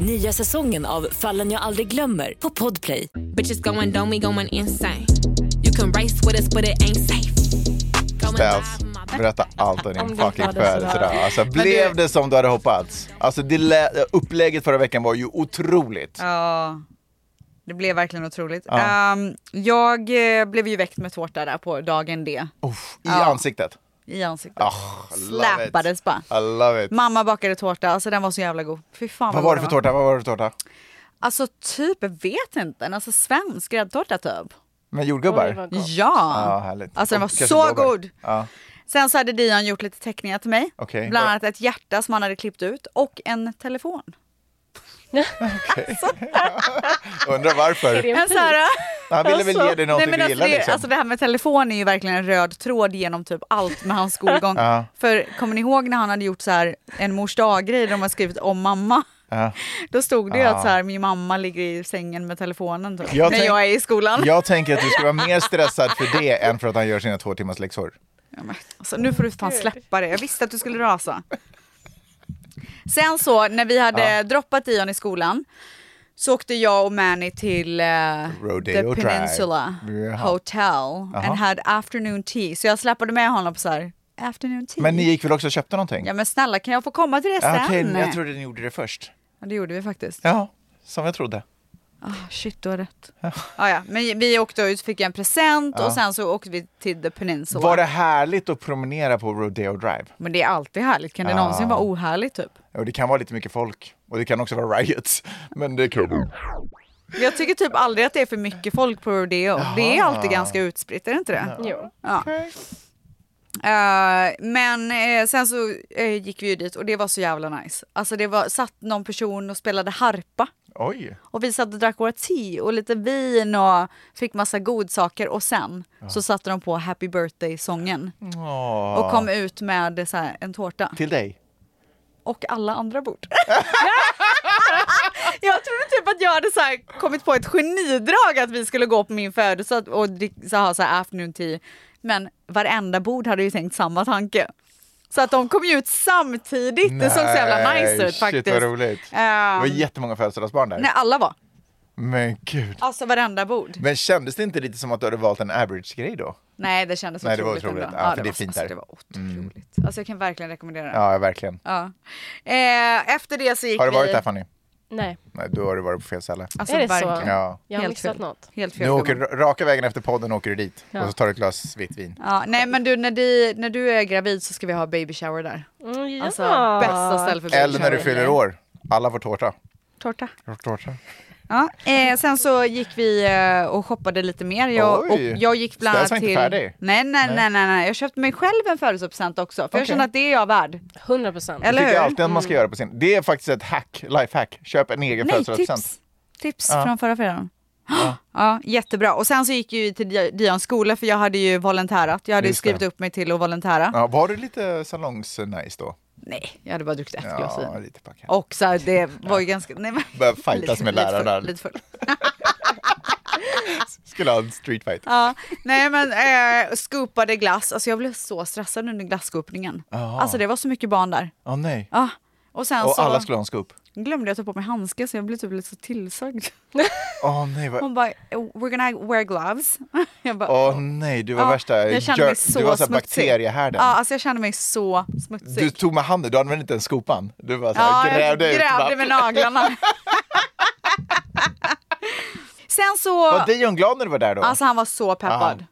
Nya 0.00 0.32
säsongen 0.32 0.86
av 0.86 1.06
Fallen 1.12 1.50
jag 1.50 1.62
aldrig 1.62 1.88
glömmer 1.88 2.34
på 2.40 2.50
Podplay. 2.50 3.08
Bitches 3.36 3.60
going 3.60 3.92
dumb, 3.92 4.10
we 4.10 4.18
going 4.18 4.48
insane. 4.48 5.06
You 5.64 5.74
can 5.76 5.92
race 5.92 6.14
with 6.26 6.34
us, 6.40 6.48
but 6.48 6.64
it 6.64 6.82
ain't 6.82 6.98
safe. 7.08 7.34
Ställs, 8.34 8.66
berätta 9.18 9.46
allt 9.56 9.86
om 9.86 9.92
din 9.92 10.08
det 10.08 10.16
fucking 10.16 10.44
födelsedag. 10.44 11.16
Alltså, 11.24 11.44
blev 11.44 11.94
det 11.96 12.08
som 12.08 12.30
du 12.30 12.36
hade 12.36 12.48
hoppats? 12.48 13.08
Alltså 13.18 13.42
det 13.42 13.58
lä- 13.58 13.90
upplägget 14.12 14.64
förra 14.64 14.78
veckan 14.78 15.02
var 15.02 15.14
ju 15.14 15.24
otroligt. 15.26 16.16
Ja, 16.18 16.80
det 17.66 17.74
blev 17.74 17.96
verkligen 17.96 18.24
otroligt. 18.26 18.62
Ja. 18.66 19.12
Ehm, 19.12 19.34
jag 19.52 20.00
eh, 20.40 20.44
blev 20.44 20.68
ju 20.68 20.76
väckt 20.76 20.96
med 20.96 21.12
tårta 21.12 21.44
där 21.44 21.58
på 21.58 21.80
dagen 21.80 22.24
D. 22.24 22.46
Uff, 22.66 22.98
I 23.02 23.08
Ja. 23.08 23.24
ansiktet. 23.24 23.78
I 24.08 24.22
ansiktet. 24.22 24.62
Oh. 24.62 25.12
Släpades 25.28 26.04
bara. 26.04 26.22
I 26.30 26.40
love 26.58 26.84
it. 26.84 26.90
Mamma 26.90 27.24
bakade 27.24 27.54
tårta, 27.54 27.88
alltså 27.88 28.10
den 28.10 28.22
var 28.22 28.30
så 28.30 28.40
jävla 28.40 28.62
god. 28.62 28.80
Fy 28.92 29.08
fan 29.08 29.34
Vad 29.34 29.42
god 29.42 29.44
var 29.44 29.56
det 29.56 29.62
för 29.62 29.68
tårta? 29.70 29.92
Vad 29.92 30.04
var 30.04 30.14
det 30.14 30.24
för 30.24 30.30
tårta? 30.36 30.52
Alltså 31.20 31.46
typ, 31.60 31.98
jag 32.00 32.08
vet 32.22 32.56
inte. 32.56 32.86
En 32.86 32.94
Alltså 32.94 33.12
svensk 33.12 33.72
gräddtårta 33.72 34.18
typ. 34.18 34.54
Med 34.90 35.04
jordgubbar? 35.06 35.52
Vad 35.56 35.70
gott. 35.70 35.88
Ja! 35.88 36.42
Ja, 36.46 36.58
härligt. 36.58 36.98
Alltså 36.98 37.14
den 37.14 37.20
var 37.20 37.28
kanske 37.28 37.46
så 37.46 37.64
blåbär. 37.74 37.84
god. 37.84 38.10
Ja. 38.20 38.46
Sen 38.86 39.10
så 39.10 39.18
hade 39.18 39.32
Dion 39.32 39.66
gjort 39.66 39.82
lite 39.82 39.98
teckningar 40.00 40.38
till 40.38 40.50
mig. 40.50 40.70
Okej. 40.76 41.08
Bland 41.08 41.28
annat 41.28 41.42
ett 41.42 41.60
hjärta 41.60 42.02
som 42.02 42.12
han 42.12 42.22
hade 42.22 42.36
klippt 42.36 42.62
ut 42.62 42.86
och 42.92 43.20
en 43.24 43.52
telefon. 43.52 44.02
Undrar 47.28 47.54
varför. 47.54 47.94
Är 47.94 48.02
det 48.02 48.14
här, 48.14 48.66
Han 49.10 49.26
ville 49.26 49.44
väl 49.44 49.68
ge 49.68 49.74
dig 49.74 49.86
någonting 49.86 50.10
men 50.10 50.18
du 50.18 50.24
alltså, 50.24 50.28
gillar 50.28 50.48
det, 50.48 50.54
liksom. 50.54 50.72
alltså 50.72 50.88
det 50.88 50.94
här 50.94 51.04
med 51.04 51.18
telefon 51.18 51.72
är 51.72 51.76
ju 51.76 51.84
verkligen 51.84 52.16
en 52.16 52.26
röd 52.26 52.58
tråd 52.58 52.94
genom 52.94 53.24
typ 53.24 53.42
allt 53.50 53.84
med 53.84 53.96
hans 53.96 54.14
skolgång. 54.14 54.56
Ja. 54.56 54.84
För 54.98 55.26
kommer 55.38 55.54
ni 55.54 55.60
ihåg 55.60 55.88
när 55.88 55.96
han 55.96 56.10
hade 56.10 56.24
gjort 56.24 56.42
så 56.42 56.50
här 56.50 56.76
en 56.98 57.14
mors 57.14 57.34
dag-grej 57.34 57.80
där 57.80 57.90
de 57.90 58.02
har 58.02 58.08
skrivit 58.08 58.38
om 58.38 58.60
mamma? 58.60 59.02
Ja. 59.30 59.52
Då 59.90 60.02
stod 60.02 60.32
det 60.32 60.38
ju 60.38 60.44
Ja. 60.44 60.50
att 60.50 60.62
så 60.62 60.68
här, 60.68 60.82
min 60.82 61.00
mamma 61.00 61.36
ligger 61.36 61.62
i 61.62 61.84
sängen 61.84 62.26
med 62.26 62.38
telefonen 62.38 62.98
typ, 62.98 63.14
Jag 63.14 63.30
när 63.32 63.38
tänk- 63.38 63.50
jag 63.50 63.64
är 63.64 63.76
i 63.76 63.80
skolan. 63.80 64.22
Jag 64.24 64.44
tänker 64.44 64.74
att 64.74 64.80
du 64.82 64.88
ska 64.90 65.02
vara 65.02 65.12
mer 65.12 65.40
stressad 65.40 65.90
för 65.90 66.18
det 66.20 66.44
än 66.44 66.58
för 66.58 66.68
att 66.68 66.74
han 66.74 66.88
gör 66.88 67.00
sina 67.00 67.18
två 67.18 67.34
timmars 67.34 67.58
läxor. 67.58 67.92
Ja, 68.36 68.42
men, 68.44 68.56
alltså, 68.78 68.96
nu 68.96 69.12
får 69.12 69.22
du 69.22 69.30
fan 69.30 69.52
släppa 69.52 70.00
det. 70.00 70.06
Jag 70.08 70.18
visste 70.18 70.44
att 70.44 70.50
du 70.50 70.58
skulle 70.58 70.78
rasa. 70.78 71.22
Sen 72.94 73.18
så 73.18 73.48
när 73.48 73.64
vi 73.64 73.78
hade 73.78 74.16
Ja. 74.16 74.22
droppat 74.22 74.64
Dion 74.64 74.88
i 74.88 74.94
skolan 74.94 75.44
så 76.14 76.34
åkte 76.34 76.54
jag 76.54 76.86
och 76.86 76.92
Manny 76.92 77.30
till 77.30 77.80
eh, 77.80 77.86
Rodeo 78.42 78.62
The 78.62 78.82
Drive. 78.82 79.02
Peninsula 79.10 79.74
Jaha. 79.88 80.16
Hotel 80.16 80.62
Jaha. 80.62 81.22
and 81.28 81.38
had 81.38 81.60
afternoon 81.64 82.22
tea. 82.22 82.56
Så 82.56 82.66
jag 82.66 82.78
släppade 82.78 83.12
med 83.12 83.30
honom 83.30 83.54
på 83.54 83.60
så 83.60 83.68
här 83.68 83.92
afternoon 84.20 84.66
tea. 84.66 84.82
Men 84.82 84.96
ni 84.96 85.02
gick 85.02 85.24
väl 85.24 85.32
också 85.32 85.46
och 85.46 85.52
köpte 85.52 85.76
någonting? 85.76 86.06
Ja 86.06 86.12
men 86.14 86.26
snälla 86.26 86.58
kan 86.58 86.74
jag 86.74 86.84
få 86.84 86.90
komma 86.90 87.20
till 87.20 87.30
det 87.30 87.38
Ja, 87.42 87.54
sen? 87.54 87.64
Okej, 87.90 88.00
jag 88.02 88.12
trodde 88.12 88.32
ni 88.32 88.42
gjorde 88.42 88.62
det 88.62 88.70
först. 88.70 89.10
Ja, 89.40 89.46
det 89.46 89.54
gjorde 89.54 89.74
vi 89.74 89.82
faktiskt. 89.82 90.20
Ja, 90.22 90.48
som 90.84 91.04
jag 91.04 91.14
trodde. 91.14 91.42
Ah, 92.00 92.12
shit, 92.30 92.62
du 92.62 92.68
har 92.68 92.76
rätt. 92.76 93.10
Ah, 93.56 93.68
ja. 93.68 93.82
Men 93.88 94.18
vi 94.18 94.38
åkte 94.38 94.62
ut, 94.62 94.80
fick 94.80 95.00
en 95.00 95.12
present 95.12 95.74
Ja. 95.78 95.86
och 95.86 95.92
sen 95.92 96.14
så 96.14 96.34
åkte 96.34 96.50
vi 96.50 96.66
till 96.82 97.02
The 97.02 97.10
Peninsula. 97.10 97.60
Var 97.60 97.76
det 97.76 97.82
härligt 97.82 98.48
att 98.48 98.60
promenera 98.60 99.18
på 99.18 99.32
Rodeo 99.32 99.76
Drive? 99.76 100.04
Men 100.16 100.32
det 100.32 100.42
är 100.42 100.46
alltid 100.48 100.82
härligt. 100.82 101.12
Kan 101.14 101.26
det 101.26 101.32
Ja. 101.32 101.36
någonsin 101.38 101.68
vara 101.68 101.80
ohärligt 101.80 102.34
typ? 102.34 102.52
Och 102.74 102.84
det 102.84 102.92
kan 102.92 103.08
vara 103.08 103.18
lite 103.18 103.34
mycket 103.34 103.52
folk. 103.52 103.94
Och 104.10 104.18
det 104.18 104.24
kan 104.24 104.40
också 104.40 104.54
vara 104.54 104.78
riots. 104.80 105.22
Men 105.56 105.76
det 105.76 105.88
kan 105.88 106.30
Jag 107.20 107.36
tycker 107.36 107.54
typ 107.54 107.72
aldrig 107.74 108.06
att 108.06 108.12
det 108.12 108.20
är 108.20 108.26
för 108.26 108.36
mycket 108.36 108.74
folk 108.74 109.02
på 109.02 109.10
rodeo. 109.10 109.60
Det 109.76 109.98
är 109.98 110.02
alltid 110.02 110.30
ganska 110.30 110.60
utspritt, 110.60 111.08
är 111.08 111.12
det 111.12 111.18
inte 111.18 111.32
det? 111.32 111.56
Jo. 111.70 111.90
Ja. 112.02 112.24
Eh, 113.64 114.34
men 114.38 114.90
eh, 114.90 115.26
sen 115.26 115.46
så 115.46 115.74
eh, 115.90 116.12
gick 116.14 116.42
vi 116.42 116.48
ju 116.48 116.56
dit 116.56 116.76
och 116.76 116.84
det 116.86 116.96
var 116.96 117.08
så 117.08 117.20
jävla 117.20 117.48
nice. 117.48 117.86
Alltså 117.92 118.16
det 118.16 118.26
var, 118.26 118.48
satt 118.48 118.74
någon 118.78 119.04
person 119.04 119.50
och 119.50 119.56
spelade 119.56 119.90
harpa. 119.90 120.46
Oj. 120.74 121.16
Och 121.20 121.44
vi 121.44 121.52
satt 121.52 121.74
och 121.74 121.78
drack 121.78 121.98
våra 121.98 122.12
te 122.12 122.60
och 122.60 122.72
lite 122.72 122.94
vin 122.94 123.54
och 123.54 123.88
fick 124.14 124.34
massa 124.34 124.58
godsaker 124.58 125.28
och 125.28 125.42
sen 125.42 125.84
så 126.10 126.22
satte 126.22 126.50
de 126.50 126.60
på 126.60 126.76
Happy 126.76 127.08
Birthday-sången 127.08 128.12
och 128.98 129.10
kom 129.10 129.28
ut 129.28 129.60
med 129.60 130.08
så 130.08 130.16
här, 130.16 130.36
en 130.40 130.52
tårta. 130.54 130.92
Till 130.96 131.08
dig. 131.08 131.38
och 132.22 132.44
alla 132.48 132.74
andra 132.74 133.02
bord. 133.02 133.26
jag 135.40 135.64
trodde 135.64 135.84
typ 135.90 136.08
att 136.08 136.20
jag 136.20 136.30
hade 136.30 136.50
så 136.54 136.60
kommit 137.00 137.24
på 137.24 137.34
ett 137.34 137.46
genidrag 137.46 138.38
att 138.38 138.50
vi 138.50 138.66
skulle 138.66 138.86
gå 138.86 139.04
på 139.04 139.12
min 139.12 139.32
födelsedag 139.32 139.94
och 139.94 140.08
så 140.50 140.56
ha 140.56 140.74
så 140.74 140.82
här 140.82 141.00
afternoon 141.00 141.32
tea. 141.32 141.58
Men 142.00 142.28
varenda 142.46 143.00
bord 143.00 143.26
hade 143.26 143.42
ju 143.42 143.50
tänkt 143.50 143.74
samma 143.76 144.04
tanke. 144.04 144.46
Så 145.10 145.20
att 145.20 145.30
de 145.30 145.48
kom 145.48 145.64
ju 145.64 145.78
ut 145.78 145.86
samtidigt. 145.86 147.00
det 147.00 147.10
såg 147.10 147.18
så 147.22 147.34
jävla 147.34 147.72
nice 147.74 148.06
ut 148.08 148.16
faktiskt. 148.16 148.44
Shit 148.44 148.54
vad 148.54 148.62
roligt. 148.62 149.00
Ehm, 149.12 149.54
Det 149.54 149.58
var 149.60 149.66
jättemånga 149.66 150.16
födelsedagsbarn 150.16 150.68
där. 150.68 150.78
nej, 150.78 150.90
alla 150.94 151.18
var. 151.18 151.34
Men 151.94 152.36
gud. 152.40 152.76
Alltså 152.80 153.06
varenda 153.06 153.46
bord. 153.46 153.70
Men 153.80 153.96
kändes 153.96 154.34
det 154.34 154.42
inte 154.42 154.60
lite 154.60 154.78
som 154.78 154.92
att 154.92 155.00
du 155.00 155.06
hade 155.06 155.16
valt 155.16 155.40
en 155.40 155.50
average-grej 155.50 156.16
då? 156.16 156.36
Nej, 156.56 156.86
det 156.86 156.96
kändes 156.96 157.22
Nej, 157.22 157.36
det 157.36 157.42
var 157.42 157.50
otroligt. 157.50 157.64
otroligt. 157.64 157.84
ändå. 157.84 157.98
Ja, 157.98 158.10
för 158.10 158.16
det, 158.16 158.22
det 158.22 158.28
är 158.28 158.32
fint 158.32 158.48
alltså, 158.48 158.62
där. 158.62 158.68
det 158.68 158.74
var 158.74 158.86
otroligt. 158.92 159.66
Alltså 159.86 160.00
jag 160.00 160.06
kan 160.06 160.18
verkligen 160.18 160.50
rekommendera 160.50 160.84
det. 160.86 160.92
Ja, 160.92 161.18
verkligen. 161.18 161.60
Ja. 161.64 161.92
Eh, 162.44 163.14
efter 163.14 163.38
det 163.38 163.58
så 163.58 163.66
gick 163.66 163.80
Har 163.80 163.86
du 163.86 163.92
varit 163.92 164.08
vi... 164.08 164.12
där 164.12 164.22
Fanny? 164.22 164.44
Nej, 164.90 165.18
Nej, 165.32 165.46
då 165.50 165.64
har 165.66 165.76
du 165.76 165.82
varit 165.82 166.00
på 166.00 166.08
fel 166.08 166.22
ställe. 166.22 166.46
Alltså, 166.58 166.76
är 166.76 166.80
det 166.80 166.86
verkligen. 166.86 167.16
så? 167.16 167.22
Ja. 167.28 167.58
Jag 167.66 167.78
har 167.78 167.82
Helt 167.82 167.92
missat 167.92 168.12
fel. 168.12 168.20
något. 168.20 168.50
Helt 168.54 168.74
fel. 168.74 168.86
Nu 168.86 168.92
åker 168.92 169.14
du 169.14 169.20
raka 169.24 169.64
vägen 169.64 169.84
efter 169.84 170.00
podden 170.00 170.32
åker 170.32 170.50
du 170.50 170.56
dit. 170.56 170.84
Ja. 170.90 171.00
Och 171.02 171.06
så 171.06 171.12
tar 171.12 171.24
du 171.24 171.30
ett 171.30 171.36
glas 171.36 171.76
vitt 171.76 171.98
vin. 171.98 172.14
Ja, 172.18 172.44
nej 172.46 172.66
men 172.66 172.84
du 172.84 172.96
när, 172.96 173.10
du, 173.10 173.54
när 173.56 173.70
du 173.70 173.90
är 173.90 174.02
gravid 174.02 174.42
så 174.42 174.54
ska 174.54 174.66
vi 174.66 174.72
ha 174.72 174.86
baby 174.86 175.14
shower 175.14 175.42
där. 175.42 175.64
Mm, 175.82 176.08
ja. 176.08 176.24
Alltså 176.24 176.42
bästa 176.80 177.18
ställe 177.18 177.40
för 177.40 177.48
baby 177.48 177.56
Eller 177.62 177.78
när 177.78 177.90
du 177.90 177.98
fyller 177.98 178.28
år. 178.28 178.56
Alla 178.90 179.10
får 179.10 179.18
tårta. 179.18 179.52
Tårta. 179.98 180.28
Tårta. 180.62 180.90
Ja, 181.48 181.68
eh, 181.84 182.16
sen 182.16 182.38
så 182.38 182.64
gick 182.64 182.88
vi 182.94 183.24
eh, 183.26 183.66
och 183.66 183.86
shoppade 183.86 184.22
lite 184.22 184.44
mer. 184.44 184.68
Jag, 184.68 184.98
och 184.98 185.04
Oj. 185.10 185.36
jag 185.38 185.56
gick 185.56 185.78
bland 185.78 185.96
Ställs 185.96 186.12
annat 186.12 186.22
var 186.22 186.26
till... 186.26 186.28
inte 186.30 186.42
färdig? 186.42 186.74
Nej, 186.78 187.04
nej, 187.04 187.26
Nej. 187.36 187.50
nej, 187.50 187.66
nej. 187.66 187.86
Jag 187.86 187.96
köpte 187.96 188.20
mig 188.20 188.32
själv 188.32 188.66
en 188.70 188.78
födelsedagspresent 188.78 189.38
också. 189.38 189.68
För 189.72 189.78
jag 189.78 189.86
känner 189.86 190.04
att 190.04 190.12
det 190.12 190.18
är 190.18 190.32
jag 190.32 190.46
värd. 190.46 190.80
100 191.06 191.32
procent. 191.32 191.64
Eller 191.64 191.72
det 191.80 191.86
tycker 191.86 191.94
jag 191.94 192.00
hur? 192.02 192.06
alltid 192.06 192.24
att 192.24 192.30
man 192.30 192.42
ska 192.42 192.52
göra 192.52 192.68
på 192.68 192.76
sin... 192.76 192.98
Det 192.98 193.14
är 193.14 193.22
faktiskt 193.22 193.48
ett 193.48 193.62
hack, 193.62 194.04
lifehack. 194.08 194.58
Köp 194.64 194.90
en 194.90 195.02
egen 195.02 195.26
Nej, 195.26 195.32
födelsedagspresent. 195.44 195.82
tips. 195.84 195.98
Tips 196.40 196.68
Ja. 196.72 196.84
från 196.84 196.98
förra 196.98 197.16
fredagen. 197.16 197.50
Ja. 198.34 198.60
jättebra. 198.64 199.14
Och 199.14 199.26
sen 199.26 199.46
så 199.46 199.52
gick 199.52 199.72
jag 199.72 199.82
ju 199.82 199.92
till 199.92 200.08
Di- 200.08 200.30
Dions 200.30 200.62
skola 200.62 200.96
för 200.96 201.06
jag 201.06 201.16
hade 201.16 201.38
ju 201.38 201.58
volontärat. 201.58 202.28
Jag 202.28 202.34
hade 202.34 202.46
ju 202.46 202.50
Just 202.50 202.62
det. 202.62 202.68
skrivit 202.68 202.82
upp 202.82 202.98
mig 202.98 203.10
till 203.10 203.32
att 203.32 203.40
volontära. 203.40 203.90
Ja, 203.94 204.06
var 204.06 204.28
du 204.28 204.36
lite 204.36 204.84
salongs-nice 204.84 205.76
då? 205.78 205.96
Nej, 206.28 206.60
jag 206.62 206.72
hade 206.72 206.84
bara 206.84 206.94
druckit 206.94 207.14
ett 207.14 207.36
glas 207.36 207.54
Ja, 207.58 207.72
vin. 207.72 207.82
lite 207.82 208.00
packad. 208.00 208.30
Och 208.30 208.54
så 208.54 208.64
här, 208.64 208.78
det 208.78 209.10
var 209.20 209.40
ju 209.40 209.46
ganska... 209.46 209.74
Nej, 209.74 209.92
men, 209.92 210.02
Började 210.18 210.42
fightas 210.42 210.80
med 210.80 210.94
full, 210.94 211.46
Lite 211.46 211.62
full. 211.62 211.78
Skulle 214.04 214.30
ha 214.30 214.38
en 214.38 214.52
street 214.52 214.84
fight. 214.84 215.02
Ja, 215.06 215.34
nej 215.64 215.90
men 215.90 216.12
eh, 216.12 216.74
scoopade 216.76 217.36
glass. 217.36 217.72
Alltså 217.72 217.90
jag 217.90 217.98
blev 217.98 218.12
så 218.12 218.44
stressad 218.44 218.88
under 218.88 219.04
glasscoopningen. 219.04 219.82
Jaha. 219.90 220.20
Alltså 220.20 220.38
det 220.38 220.46
var 220.46 220.56
så 220.56 220.68
mycket 220.68 220.90
barn 220.90 221.10
där. 221.10 221.30
Åh 221.44 221.56
nej. 221.56 221.88
Ja. 221.90 222.08
Och 222.52 222.66
sen 222.66 222.84
Och 222.84 222.90
så 222.90 223.02
alla 223.02 223.20
skulle 223.20 223.36
ha 223.36 223.42
en 223.42 223.46
scoop. 223.46 223.72
Glömde 224.04 224.30
jag 224.30 224.36
ta 224.36 224.44
på 224.44 224.52
mig 224.54 224.64
handskar 224.64 225.06
så 225.06 225.16
jag 225.16 225.24
blev 225.24 225.36
typ 225.36 225.52
lite 225.52 225.68
så 225.68 225.76
tillsagd. 225.76 226.44
Åh 227.22 227.46
nej. 227.46 227.68
Vad... 227.68 227.80
Hon 227.80 227.94
bara, 227.94 228.12
we're 228.30 228.68
gonna 228.70 228.90
wear 229.12 229.22
gloves. 229.22 229.78
Jag 230.22 230.36
bara, 230.38 230.50
Åh 230.68 230.80
nej, 230.80 231.22
du 231.22 231.34
var 231.34 231.42
Ja, 231.42 231.48
värsta... 231.50 231.90
jag 231.90 232.02
kände 232.02 232.22
mig 232.22 232.28
gör- 232.28 232.34
så 232.34 232.58
du 232.58 232.64
var 232.64 232.76
så 232.76 232.84
här 232.84 232.90
bakteriehärden. 232.90 233.78
Ja, 233.80 233.86
alltså 233.94 234.14
jag 234.14 234.20
kände 234.20 234.40
mig 234.40 234.52
så 234.52 235.04
smutsig. 235.26 235.54
Du 235.64 235.70
tog 235.70 235.94
med 235.94 236.04
handen, 236.04 236.30
du 236.30 236.38
använde 236.38 236.60
inte 236.62 236.72
ens 236.74 236.84
skopan. 236.84 237.32
Du 237.36 237.56
var 237.56 237.74
så 237.74 237.80
ja, 237.80 237.84
här, 237.84 238.08
jag 238.10 238.18
grävde 238.18 238.52
ut. 238.52 238.58
grävde 238.58 238.78
bara- 238.78 238.96
med 238.96 239.08
naglarna. 239.08 239.68
Sen 242.68 242.96
så, 242.98 243.30
Var 243.30 243.46
Dion 243.46 243.76
glad 243.76 243.98
när 243.98 244.04
du 244.04 244.10
var 244.10 244.18
där 244.18 244.34
då? 244.34 244.42
alltså 244.42 244.64
han 244.64 244.76
var 244.76 244.84
så 244.84 245.14
peppad. 245.14 245.64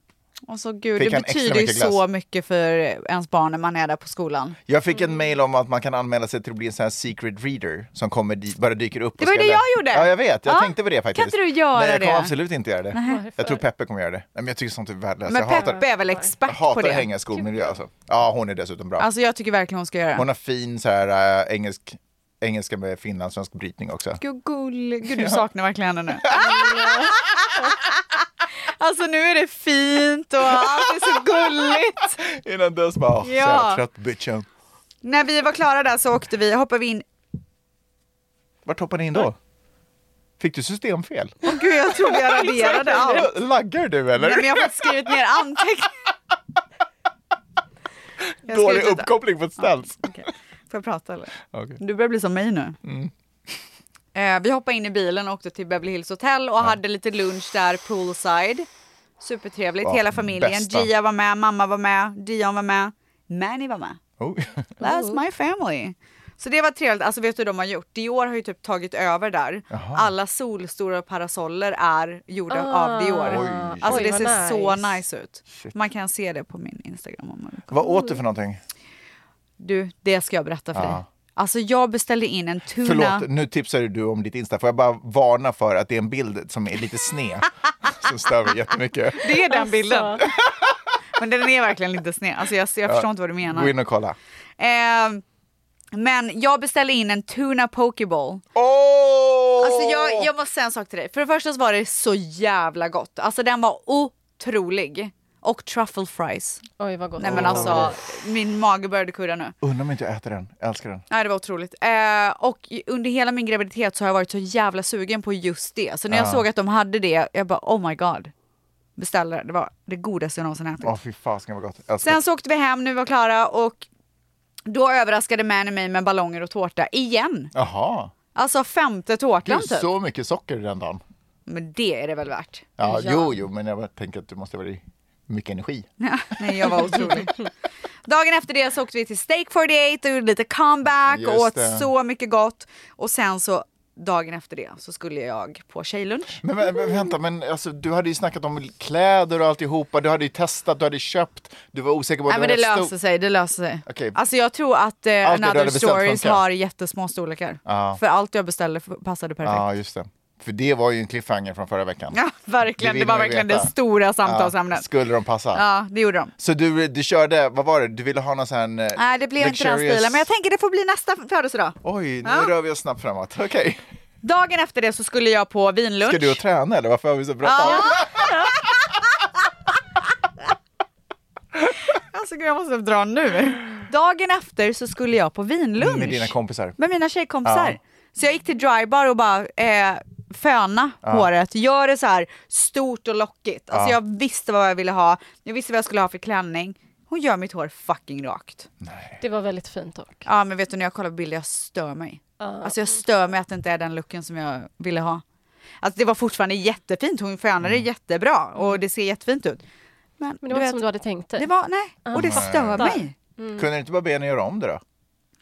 Och 0.48 0.60
så 0.60 0.72
gud, 0.72 1.02
Fick 1.02 1.10
det 1.10 1.20
betyder 1.20 1.60
ju 1.60 1.66
så 1.66 2.06
mycket 2.06 2.44
för 2.46 2.68
ens 3.08 3.30
barn 3.30 3.52
när 3.52 3.58
man 3.58 3.76
är 3.76 3.88
där 3.88 3.96
på 3.96 4.08
skolan. 4.08 4.54
Jag 4.66 4.84
fick 4.84 5.00
en 5.00 5.16
mail 5.16 5.40
om 5.40 5.54
att 5.54 5.68
man 5.68 5.80
kan 5.80 5.94
anmäla 5.94 6.28
sig 6.28 6.42
till 6.42 6.52
att 6.52 6.56
bli 6.58 6.66
en 6.66 6.72
sån 6.72 6.82
här 6.84 6.90
secret 6.90 7.44
reader 7.44 7.86
som 7.92 8.10
kommer 8.10 8.36
dit, 8.36 8.56
bara 8.56 8.74
dyker 8.74 9.00
upp. 9.00 9.14
Det 9.18 9.26
var 9.26 9.36
det 9.36 9.44
jag 9.44 9.60
gjorde. 9.78 9.90
Ja, 9.90 10.06
jag 10.06 10.16
vet. 10.16 10.46
Jag 10.46 10.54
Ja. 10.54 10.60
tänkte 10.60 10.82
på 10.82 10.88
det 10.90 10.96
faktiskt. 11.02 11.16
Kan 11.16 11.24
inte 11.24 11.36
du 11.36 11.48
göra 11.60 11.78
Nej, 11.80 11.88
jag 11.88 12.00
kommer 12.00 12.12
det? 12.12 12.18
absolut 12.18 12.50
inte 12.50 12.70
göra 12.70 12.82
det. 12.82 12.92
Nej. 12.94 13.32
Jag 13.36 13.46
tror 13.46 13.56
Peppe 13.56 13.86
kommer 13.86 14.00
göra 14.00 14.10
det. 14.10 14.16
Nej, 14.16 14.26
men 14.34 14.46
jag 14.46 14.56
tycker 14.56 14.72
sånt 14.74 14.90
är 14.90 14.94
värdelöst. 14.94 15.32
Men 15.32 15.42
jag 15.42 15.48
hatar, 15.48 15.72
Peppe 15.72 15.86
är 15.86 15.96
väl 15.96 16.08
jag 16.08 16.16
expert 16.18 16.50
hatar 16.50 16.74
på 16.74 16.82
det? 16.82 16.88
att 16.88 16.94
hänga 16.94 17.16
i 17.16 17.18
skolmiljö 17.18 17.66
alltså. 17.66 17.88
Ja, 18.06 18.30
hon 18.34 18.48
är 18.48 18.54
dessutom 18.54 18.88
bra. 18.88 19.00
Alltså 19.00 19.20
jag 19.20 19.36
tycker 19.36 19.50
verkligen 19.52 19.78
hon 19.78 19.86
ska 19.86 19.98
göra 19.98 20.10
det. 20.10 20.16
Hon 20.16 20.28
har 20.28 20.34
fin 20.34 20.78
så 20.78 20.88
här 20.88 21.08
äh, 21.48 21.54
engelsk, 21.54 21.96
engelska 22.40 22.76
med 22.76 22.98
finlandssvensk 22.98 23.52
brytning 23.52 23.90
också. 23.90 24.18
Gud. 24.20 24.42
Gud 25.08 25.18
du 25.18 25.28
saknar 25.28 25.62
verkligen 25.64 25.96
henne 25.96 26.12
nu. 26.12 26.18
alltså 28.78 29.06
nu 29.06 29.18
är 29.18 29.34
det 29.34 29.46
fint 29.46 30.32
och 30.32 30.40
allt 30.40 30.80
är 30.94 31.00
så 31.14 31.20
gulligt. 31.22 32.46
Innan 32.46 32.74
dess 32.74 32.94
bara, 32.94 33.24
så 33.24 33.30
Ja. 33.30 33.34
jävla 33.34 33.74
trött 33.76 33.96
bitchen. 33.96 34.44
När 35.00 35.24
vi 35.24 35.40
var 35.42 35.52
klara 35.52 35.82
där 35.82 35.98
så 35.98 36.14
åkte 36.16 36.36
vi, 36.36 36.52
hoppade 36.54 36.78
vi 36.78 36.86
in. 36.86 37.02
Vart 38.64 38.80
hoppade 38.80 39.02
ni 39.02 39.06
in 39.06 39.12
då? 39.12 39.34
Fick 40.40 40.54
du 40.54 40.62
systemfel? 40.62 41.34
Åh 41.42 41.52
gud 41.60 41.74
jag 41.74 41.94
trodde 41.94 42.20
jag 42.20 42.32
raderade 42.48 42.94
allt. 42.96 43.38
Laggar 43.40 43.88
du 43.88 44.12
eller? 44.12 44.28
Nej, 44.28 44.36
men 44.36 44.46
jag 44.46 44.56
har 44.56 44.62
fått 44.62 44.74
skrivit 44.74 45.08
ner 45.08 45.24
anteckningar. 45.40 46.16
Dålig 48.56 48.82
uppkoppling 48.84 49.38
på 49.38 49.44
ett 49.44 49.52
ställs. 49.52 49.98
Okej. 50.08 50.24
Får 50.70 50.78
jag 50.78 50.84
prata 50.84 51.14
eller? 51.14 51.28
Okej. 51.50 51.76
Du 51.80 51.94
börjar 51.94 52.08
bli 52.08 52.20
som 52.20 52.34
mig 52.34 52.50
nu. 52.50 52.74
Mm. 52.84 53.10
Eh, 54.16 54.40
vi 54.42 54.50
hoppade 54.50 54.76
in 54.76 54.86
i 54.86 54.90
bilen 54.90 55.28
och 55.28 55.34
åkte 55.34 55.50
till 55.50 55.66
Beverly 55.66 55.92
Hills 55.92 56.10
Hotel 56.10 56.48
och 56.50 56.58
hade 56.58 56.88
lite 56.88 57.10
lunch 57.10 57.50
där 57.52 57.76
poolside. 57.88 58.66
Supertrevligt, 59.20 59.84
Ja, 59.88 59.94
hela 59.94 60.12
familjen. 60.12 60.50
bästa. 60.50 60.84
Gia 60.84 61.02
var 61.02 61.12
med, 61.12 61.38
mamma 61.38 61.66
var 61.66 61.78
med, 61.78 62.12
Dion 62.12 62.54
var 62.54 62.62
med, 62.62 62.92
Manny 63.26 63.68
var 63.68 63.78
med. 63.78 63.96
Oh. 64.18 64.34
That's 64.78 65.24
my 65.24 65.30
family. 65.30 65.94
Så 66.36 66.48
det 66.48 66.62
var 66.62 66.70
trevligt. 66.70 67.02
Alltså 67.02 67.20
vet 67.20 67.36
du 67.36 67.40
vad 67.44 67.54
de 67.54 67.58
har 67.58 67.64
gjort? 67.66 67.94
Dior 67.94 68.26
har 68.26 68.34
ju 68.34 68.42
typ 68.42 68.62
tagit 68.62 68.94
över 68.94 69.30
där. 69.30 69.62
Jaha. 69.70 69.96
Alla 69.96 70.26
solstora 70.26 71.02
parasoller 71.02 71.72
är 71.78 72.22
gjorda 72.26 72.62
Ah. 72.64 72.84
av 72.96 73.02
Dior. 73.04 73.38
Oj. 73.40 73.48
Alltså 73.80 74.00
Oj, 74.00 74.10
det 74.10 74.12
ser 74.18 74.48
så 74.48 74.74
nice. 74.76 74.96
nice 74.96 75.16
ut. 75.16 75.42
Man 75.74 75.90
kan 75.90 76.08
se 76.08 76.32
det 76.32 76.44
på 76.44 76.58
min 76.58 76.80
Instagram 76.84 77.30
om 77.30 77.42
man 77.42 77.50
vill. 77.50 77.60
Vad 77.68 77.84
åt 77.86 78.08
du 78.08 78.16
för 78.16 78.22
någonting? 78.22 78.60
Du, 79.56 79.90
det 80.00 80.20
ska 80.20 80.36
jag 80.36 80.44
berätta 80.44 80.74
för 80.74 80.82
Ja. 80.82 80.88
dig. 80.94 81.04
Alltså 81.38 81.58
jag 81.58 81.90
beställde 81.90 82.26
in 82.26 82.48
en 82.48 82.60
tuna. 82.60 82.86
Förlåt, 82.86 83.30
nu 83.30 83.46
tipsar 83.46 83.80
du 83.80 84.04
om 84.04 84.22
ditt 84.22 84.34
Insta. 84.34 84.58
Får 84.58 84.68
jag 84.68 84.76
bara 84.76 84.92
varna 85.02 85.52
för 85.52 85.76
att 85.76 85.88
det 85.88 85.94
är 85.94 85.98
en 85.98 86.10
bild 86.10 86.50
som 86.52 86.68
är 86.68 86.76
lite 86.78 86.98
sned. 86.98 87.40
som 88.08 88.18
stör 88.18 88.44
mig 88.44 88.56
jättemycket. 88.56 89.14
Det 89.26 89.44
är 89.44 89.48
den 89.48 89.60
Alltså. 89.60 89.72
bilden. 89.72 90.18
Men 91.20 91.30
den 91.30 91.48
är 91.48 91.60
verkligen 91.60 91.92
lite 91.92 92.12
sned. 92.12 92.34
Alltså 92.38 92.54
jag, 92.54 92.68
jag 92.76 92.90
förstår 92.90 93.10
inte 93.10 93.22
vad 93.22 93.30
du 93.30 93.34
menar. 93.34 93.62
Gå 93.62 93.68
in 93.68 93.78
och 93.78 93.86
kolla. 93.86 94.08
Eh, 94.58 95.10
men 95.90 96.40
jag 96.40 96.60
beställde 96.60 96.92
in 96.92 97.10
en 97.10 97.22
tuna 97.22 97.68
pokeball. 97.68 98.40
Åh! 98.54 99.66
Alltså 99.66 99.82
jag, 99.82 100.24
jag 100.24 100.36
måste 100.36 100.54
säga 100.54 100.64
en 100.66 100.72
sak 100.72 100.88
till 100.88 100.98
dig. 100.98 101.08
För 101.14 101.20
det 101.20 101.26
första 101.26 101.52
så 101.52 101.58
var 101.58 101.72
det 101.72 101.88
så 101.88 102.14
jävla 102.14 102.88
gott. 102.88 103.18
Alltså 103.18 103.42
den 103.42 103.60
var 103.60 103.78
otrolig. 103.86 105.10
Och 105.46 105.64
truffle 105.64 106.06
fries. 106.06 106.60
Oj 106.78 106.96
vad 106.96 107.10
gott. 107.10 107.22
Nej 107.22 107.32
men 107.32 107.46
alltså, 107.46 107.90
min 108.26 108.58
mage 108.58 108.88
började 108.88 109.12
kurra 109.12 109.36
nu. 109.36 109.52
Undrar 109.60 109.84
om 109.84 109.90
inte 109.90 110.04
jag 110.04 110.16
äter 110.16 110.30
den. 110.30 110.48
Jag 110.60 110.68
älskar 110.68 110.90
den. 110.90 111.00
Nej 111.10 111.22
det 111.22 111.28
var 111.28 111.36
otroligt. 111.36 111.74
Eh, 111.80 112.30
och 112.38 112.58
under 112.86 113.10
hela 113.10 113.32
min 113.32 113.46
graviditet 113.46 113.96
så 113.96 114.04
har 114.04 114.08
jag 114.08 114.14
varit 114.14 114.30
så 114.30 114.38
jävla 114.38 114.82
sugen 114.82 115.22
på 115.22 115.32
just 115.32 115.74
det. 115.74 116.00
Så 116.00 116.08
när 116.08 116.16
jag 116.16 116.26
Ja. 116.26 116.30
såg 116.32 116.48
att 116.48 116.56
de 116.56 116.68
hade 116.68 116.98
det, 116.98 117.28
jag 117.32 117.46
bara 117.46 117.58
oh 117.62 117.88
my 117.88 117.94
god. 117.94 118.30
Beställde 118.94 119.36
det. 119.36 119.42
Det 119.44 119.52
var 119.52 119.70
det 119.84 119.96
godaste 119.96 120.40
jag 120.40 120.44
någonsin 120.44 120.66
ätit. 120.66 120.84
Åh 120.84 120.96
fy 120.96 121.12
fasken 121.12 121.54
vad 121.54 121.64
gott. 121.64 121.76
Älskar 121.88 122.12
Sen 122.12 122.22
så 122.22 122.32
åkte 122.34 122.48
vi 122.48 122.56
hem, 122.56 122.84
nu 122.84 122.94
var 122.94 123.02
vi 123.02 123.06
klara 123.06 123.48
och 123.48 123.86
då 124.64 124.90
överraskade 124.90 125.44
Mani 125.44 125.70
mig 125.70 125.88
med 125.88 126.04
ballonger 126.04 126.40
och 126.40 126.50
tårta 126.50 126.86
igen. 126.92 127.50
Jaha. 127.54 128.10
Alltså 128.32 128.64
femte 128.64 129.16
tårtan 129.16 129.58
Gud, 129.60 129.68
typ. 129.68 129.78
så 129.78 130.00
mycket 130.00 130.26
socker 130.26 130.56
den 130.56 130.78
dagen. 130.78 131.00
Men 131.44 131.72
det 131.72 132.02
är 132.02 132.08
det 132.08 132.14
väl 132.14 132.28
värt? 132.28 132.62
Ja, 132.76 133.00
Ja. 133.04 133.10
jo, 133.12 133.34
jo, 133.34 133.48
men 133.48 133.66
jag 133.66 133.78
bara 133.78 133.88
tänker 133.88 134.20
att 134.20 134.28
du 134.28 134.34
måste 134.36 134.56
vara 134.56 134.68
i 134.68 134.82
mycket 135.26 135.50
energi. 135.50 135.84
Ja, 135.96 136.18
nej, 136.40 136.58
jag 136.58 136.68
var 136.68 136.82
otrolig. 136.82 137.28
Dagen 138.06 138.34
efter 138.38 138.54
det 138.54 138.74
så 138.74 138.82
åkte 138.82 138.98
vi 138.98 139.06
till 139.06 139.18
Steak 139.18 139.50
48 139.52 140.08
och 140.08 140.14
gjorde 140.14 140.26
lite 140.26 140.44
comeback 140.44 141.18
Just 141.18 141.32
och 141.32 141.40
åt 141.40 141.54
det. 141.54 141.78
så 141.78 142.02
mycket 142.02 142.30
gott. 142.30 142.66
Och 142.90 143.10
sen 143.10 143.40
så 143.40 143.64
dagen 143.96 144.34
efter 144.34 144.56
det 144.56 144.70
så 144.78 144.92
skulle 144.92 145.20
jag 145.20 145.62
på 145.68 145.84
tjejlunch. 145.84 146.40
Men, 146.42 146.56
men, 146.56 146.74
men 146.74 146.92
vänta, 146.92 147.18
men 147.18 147.42
alltså, 147.42 147.70
du 147.70 147.92
hade 147.92 148.08
ju 148.08 148.14
snackat 148.14 148.44
om 148.44 148.68
kläder 148.78 149.40
och 149.40 149.46
alltihopa. 149.46 150.00
Du 150.00 150.08
hade 150.08 150.24
ju 150.24 150.28
testat, 150.28 150.78
du 150.78 150.84
hade 150.84 150.98
köpt. 150.98 151.54
Du 151.70 151.82
var 151.82 151.92
osäker 151.92 152.22
på 152.22 152.28
Nej 152.28 152.38
men 152.38 152.48
det 152.48 152.56
löser 152.56 152.82
stor- 152.84 152.98
sig, 152.98 153.18
det 153.18 153.28
löser 153.28 153.62
sig. 153.62 153.80
Okej. 153.86 154.12
Alltså 154.14 154.36
jag 154.36 154.52
tror 154.52 154.76
att 154.76 155.06
eh, 155.06 155.30
Another 155.30 155.68
Stories 155.70 156.24
har 156.24 156.50
jättesmå 156.50 157.08
storlekar. 157.08 157.58
Ja. 157.64 157.96
För 158.00 158.06
allt 158.06 158.34
jag 158.34 158.44
beställde 158.44 158.80
passade 158.80 159.34
perfekt. 159.34 159.56
Ja, 159.56 159.74
just 159.74 159.94
det. 159.94 160.04
För 160.44 160.52
det 160.52 160.74
var 160.74 160.90
ju 160.90 161.00
en 161.00 161.06
cliffhanger 161.06 161.54
från 161.54 161.68
förra 161.68 161.84
veckan. 161.84 162.12
Ja, 162.16 162.30
verkligen. 162.44 162.94
Det 162.94 163.00
Det, 163.00 163.04
var 163.06 163.18
verkligen 163.18 163.48
veta. 163.48 163.62
det 163.64 163.68
stora 163.70 164.04
Ja, 164.04 164.12
samtalsämnet. 164.12 164.84
skulle 164.84 165.12
de 165.14 165.24
passa? 165.24 165.48
Ja, 165.58 165.86
det 165.90 166.00
gjorde 166.00 166.18
de. 166.18 166.30
Så 166.36 166.52
du, 166.54 166.88
du 166.88 167.02
körde, 167.02 167.48
vad 167.48 167.64
var 167.64 167.80
det, 167.80 167.88
du 167.88 168.02
ville 168.02 168.20
ha 168.20 168.34
någon 168.34 168.46
sån 168.46 168.58
här... 168.78 168.86
eh, 168.92 168.98
Nej, 168.98 169.18
det 169.18 169.28
blev 169.28 169.46
inte 169.48 169.64
den 169.64 169.72
luxurious- 169.78 169.92
stilen. 169.94 170.12
Men 170.12 170.18
jag 170.18 170.26
tänker 170.26 170.50
det 170.50 170.58
får 170.60 170.70
bli 170.70 170.84
nästa 170.84 171.28
födelsedag. 171.28 171.72
Oj, 171.82 172.22
nu 172.22 172.30
Ja. 172.30 172.44
rör 172.54 172.62
vi 172.62 172.70
oss 172.70 172.78
snabbt 172.78 173.02
framåt. 173.02 173.36
Okej. 173.40 173.78
Dagen 174.20 174.60
efter 174.60 174.82
det 174.82 174.92
så 174.92 175.04
skulle 175.04 175.30
jag 175.30 175.48
på 175.48 175.72
vinlunch. 175.72 176.10
Ska 176.10 176.18
du 176.18 176.30
och 176.30 176.36
träna 176.38 176.76
eller 176.76 176.88
varför 176.88 177.08
har 177.08 177.16
vi 177.16 177.24
så 177.24 177.34
bråttom? 177.34 177.56
Ja. 177.58 178.44
alltså 182.12 182.34
gud, 182.36 182.46
jag 182.46 182.56
måste 182.56 182.76
dra 182.76 183.04
nu. 183.04 183.52
Dagen 183.92 184.30
efter 184.38 184.72
så 184.72 184.86
skulle 184.86 185.16
jag 185.16 185.34
på 185.34 185.42
vinlunch. 185.42 185.96
Med 185.98 186.08
dina 186.08 186.26
kompisar. 186.26 186.74
Med 186.76 186.88
mina 186.90 187.08
tjejkompisar. 187.08 187.70
Ja. 187.70 187.78
Så 188.12 188.26
jag 188.26 188.32
gick 188.32 188.44
till 188.44 188.58
drybar 188.58 189.06
och 189.06 189.16
bara 189.16 189.38
eh, 189.56 189.94
föna 190.36 190.90
Ja. 191.02 191.10
håret, 191.10 191.54
gör 191.54 191.88
det 191.88 191.96
så 191.96 192.06
här 192.06 192.26
stort 192.48 193.08
och 193.08 193.14
lockigt. 193.14 193.70
Alltså 193.70 193.90
Ja. 193.90 193.94
jag 193.94 194.18
visste 194.18 194.52
vad 194.52 194.70
jag 194.70 194.74
ville 194.74 194.92
ha, 194.92 195.16
jag 195.42 195.54
visste 195.54 195.72
vad 195.72 195.78
jag 195.78 195.84
skulle 195.84 196.00
ha 196.00 196.08
för 196.08 196.18
klänning. 196.18 196.78
Hon 197.08 197.20
gör 197.20 197.36
mitt 197.36 197.52
hår 197.52 197.68
fucking 197.68 198.24
rakt. 198.26 198.68
Det 199.22 199.28
var 199.28 199.40
väldigt 199.40 199.68
fint 199.68 199.94
dock. 199.94 200.22
Ja 200.26 200.44
men 200.44 200.56
vet 200.56 200.70
du 200.70 200.76
när 200.76 200.84
jag 200.86 200.92
kollar 200.92 201.10
på 201.10 201.16
bilder, 201.16 201.36
jag 201.36 201.46
stör 201.46 201.94
mig. 201.94 202.20
Ja. 202.38 202.44
Alltså 202.64 202.80
jag 202.80 202.88
stör 202.88 203.28
mig 203.28 203.40
att 203.40 203.48
det 203.48 203.54
inte 203.54 203.70
är 203.70 203.78
den 203.78 203.94
looken 203.94 204.22
som 204.22 204.36
jag 204.36 204.60
ville 204.76 205.00
ha. 205.00 205.20
Alltså 205.80 205.98
det 205.98 206.04
var 206.04 206.14
fortfarande 206.14 206.54
jättefint, 206.54 207.20
hon 207.20 207.38
fönade 207.38 207.74
det 207.74 207.80
jättebra 207.80 208.46
och 208.46 208.80
det 208.80 208.88
ser 208.88 209.02
jättefint 209.04 209.46
ut. 209.46 209.62
Men, 210.16 210.38
Men 210.40 210.48
det 210.48 210.54
du 210.54 210.54
var 210.54 210.60
inte 210.60 210.60
vet, 210.60 210.70
som 210.70 210.80
du 210.80 210.86
hade 210.86 210.98
tänkt 210.98 211.28
dig. 211.30 211.40
det 211.40 211.46
var, 211.46 211.66
nej, 211.68 212.14
och 212.16 212.22
det 212.22 212.28
Nej. 212.34 212.48
stör 212.48 212.78
mig. 212.78 213.16
Kunde 213.36 213.70
du 213.70 213.78
inte 213.78 213.92
bara 213.92 214.02
be 214.02 214.12
henne 214.12 214.26
göra 214.26 214.42
om 214.42 214.60
det 214.60 214.66
då? 214.66 214.80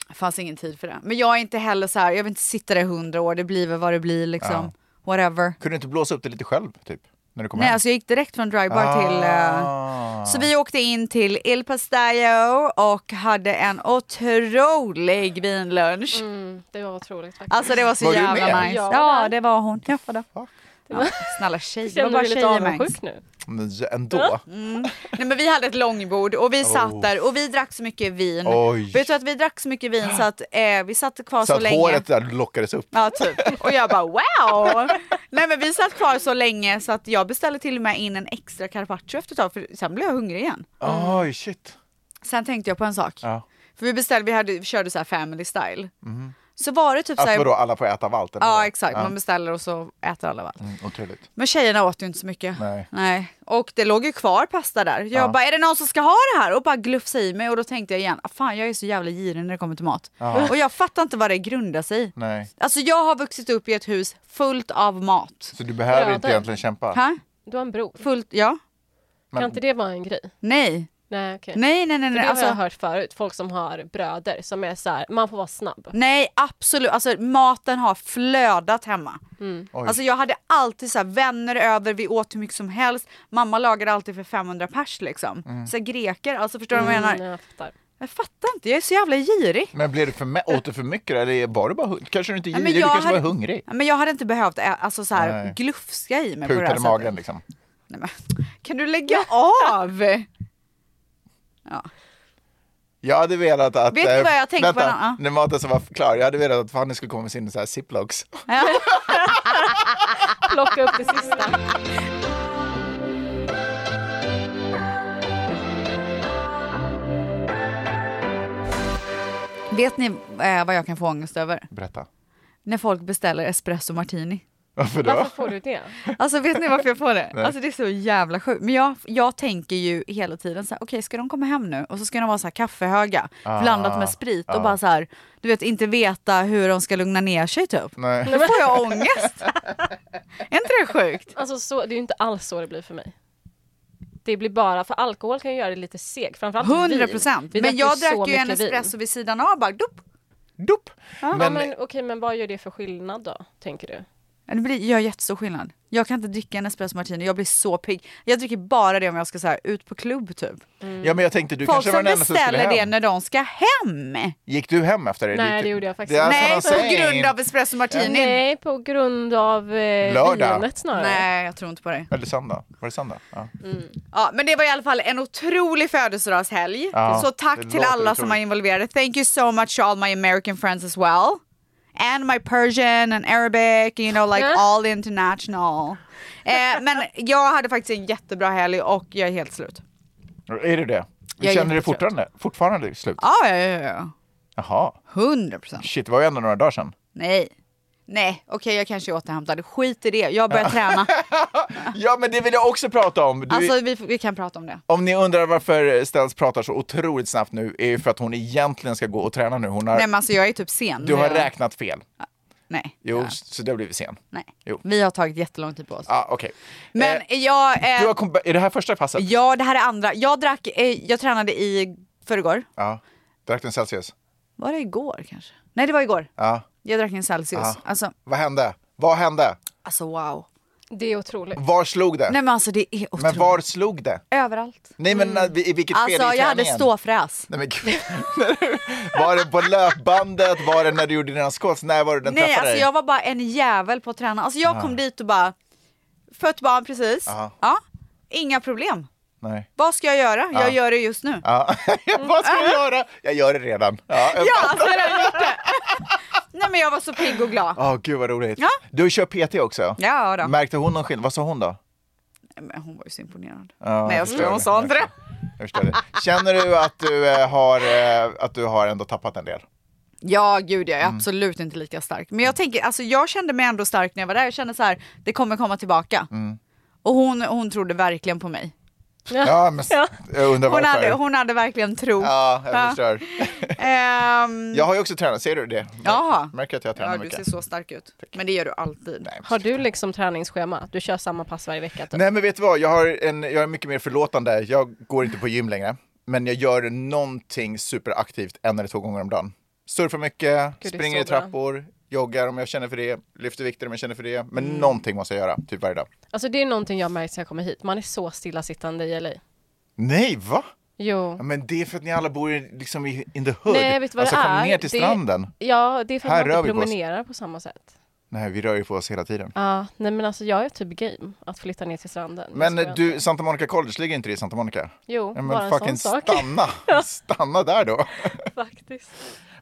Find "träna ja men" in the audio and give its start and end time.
200.70-202.30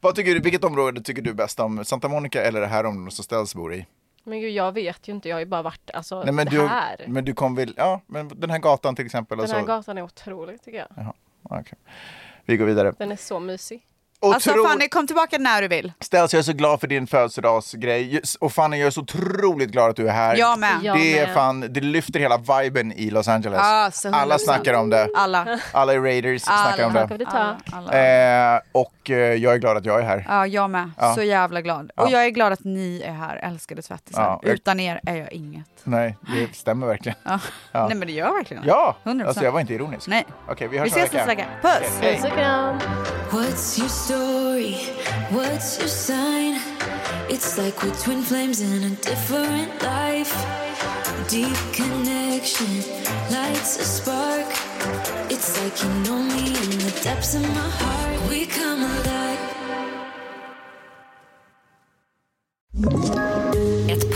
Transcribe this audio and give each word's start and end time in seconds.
Vad 0.03 0.15
tycker 0.15 0.35
du, 0.35 0.41
vilket 0.41 0.65
område 0.65 1.03
tycker 1.03 1.23
du 1.23 1.35
bäst 1.35 1.61
om? 1.61 1.85
Santa 1.85 2.09
Monica 2.09 2.43
eller 2.43 2.61
det 2.61 2.67
här 2.67 2.87
området 2.87 3.15
som 3.15 3.25
Ställs 3.25 3.55
bor 3.55 3.75
i? 3.75 3.87
Men 4.25 4.41
gud, 4.41 4.53
jag 4.53 4.73
vet 4.73 5.09
ju 5.09 5.13
inte. 5.13 5.29
Jag 5.29 5.37
har 5.37 5.41
ju 5.41 5.47
bara 5.47 5.63
varit, 5.63 5.91
alltså 5.95 6.23
Nej, 6.23 6.33
men 6.33 6.47
det 6.47 6.57
du, 6.57 6.67
här. 6.67 7.05
Men 7.09 7.25
du 7.25 7.35
kom 7.35 7.55
väl, 7.55 7.75
ja, 7.77 8.01
men 8.07 8.29
den 8.29 8.51
här 8.51 8.59
gatan 8.59 8.97
till 8.97 9.07
exempel. 9.07 9.39
Den 9.39 9.51
här 9.51 9.61
så. 9.61 9.67
gatan 9.67 9.99
är 9.99 10.03
otrolig 10.03 10.63
tycker 10.63 10.79
jag. 10.79 10.89
Jaha, 10.97 11.13
okej. 11.43 11.79
Vi 12.45 12.57
går 12.57 12.67
vidare. 12.67 12.95
Den 12.99 13.13
är 13.13 13.17
så 13.17 13.41
mysig. 13.41 13.87
Alltså 14.23 14.51
Otro- 14.51 14.69
Fanny, 14.69 14.89
kom 14.89 15.07
tillbaka 15.07 15.39
när 15.39 15.63
du 15.63 15.69
vill. 15.69 15.93
Ställs, 16.01 16.33
jag 16.33 16.39
är 16.39 16.43
så 16.43 16.53
glad 16.53 16.81
för 16.81 16.87
din 16.87 17.07
födelsedagsgrej. 17.07 18.21
Och 18.41 18.53
Fanny, 18.53 18.77
jag 18.79 18.87
är 18.87 18.91
så 18.91 19.01
otroligt 19.01 19.71
glad 19.71 19.91
att 19.91 19.97
du 19.97 20.09
är 20.09 20.13
här. 20.13 20.37
Jag 20.37 20.59
med. 20.59 20.79
Jag 20.83 20.97
det, 20.97 21.19
är 21.19 21.27
med. 21.27 21.35
fan, 21.35 21.61
det 21.61 21.81
lyfter 21.81 22.21
hela 22.21 22.37
viben 22.63 22.93
i 22.93 23.11
Los 23.11 23.29
Angeles. 23.29 23.61
Så 24.01 24.09
Alla 24.09 24.35
100%. 24.37 24.39
snackar 24.39 24.75
om 24.75 24.91
det. 24.91 25.09
Alla. 25.17 25.59
Alla 25.73 25.97
Raiders 25.97 26.43
snackar 26.43 26.87
om 26.87 26.93
det. 26.93 27.09
Alla. 27.73 28.55
Eh, 28.55 28.61
och 28.73 29.11
eh, 29.11 29.17
jag 29.17 29.55
är 29.55 29.59
glad 29.59 29.77
att 29.77 29.85
jag 29.85 29.99
är 30.01 30.05
här. 30.05 30.27
Ja, 30.29 30.47
jag 30.47 30.71
med. 30.71 30.91
Ja. 30.99 31.15
Så 31.15 31.23
jävla 31.23 31.61
glad. 31.61 31.91
Ja. 31.97 32.03
Och 32.03 32.11
jag 32.11 32.25
är 32.25 32.31
glad 32.31 32.53
att 32.53 32.65
ni 32.65 33.03
är 33.07 33.13
här, 33.13 33.37
älskade 33.37 33.83
tvättisar. 33.83 34.23
Ja, 34.23 34.41
jag- 34.43 34.53
Utan 34.55 34.81
er 34.81 35.01
är 35.07 35.17
jag 35.17 35.33
inget. 35.33 35.67
Nej, 35.85 36.17
det 36.35 36.57
stämmer 36.57 36.87
verkligen. 36.87 37.19
Ja. 37.25 37.39
Ja. 37.73 37.87
Nej 37.89 37.97
men 37.97 38.09
det 38.09 38.15
gör 38.15 38.33
verkligen. 38.33 38.63
Ja, 38.67 38.97
100%. 39.05 39.27
alltså 39.27 39.45
jag 39.45 39.53
var 39.53 39.61
inte 39.61 39.75
ironisk. 39.75 40.09
Nej. 40.09 40.25
Okej, 40.49 40.69
vi 40.69 40.73
Vi 40.73 40.79
hörs 40.79 40.89
ses 40.89 41.13
nästa 41.13 41.27
vecka. 41.27 41.47
Puss! 41.63 41.99
Hej. 42.01 42.21
What's 43.31 43.81
your 43.81 43.89
story? 44.13 44.75
What's 45.37 45.79
your 45.79 45.89
sign? 45.89 46.55
It's 47.35 47.57
like 47.57 47.83
we're 47.83 47.99
twin 48.05 48.23
flames 48.23 48.61
in 48.61 48.85
a 48.85 48.95
different 49.11 49.71
life. 49.83 50.35
Deep 51.29 51.61
connection 51.73 52.73
lights 53.31 53.73
a 53.85 53.87
spark. 53.97 54.49
It's 55.35 55.51
like 55.61 55.77
you 55.83 55.91
know 56.05 56.21
me 56.35 56.47
in 56.65 56.71
the 56.87 56.93
depths 57.03 57.35
of 57.35 57.43
my 57.43 57.69
heart. 57.81 58.29
We 58.29 58.41
come 58.59 58.83
alive. 58.93 59.53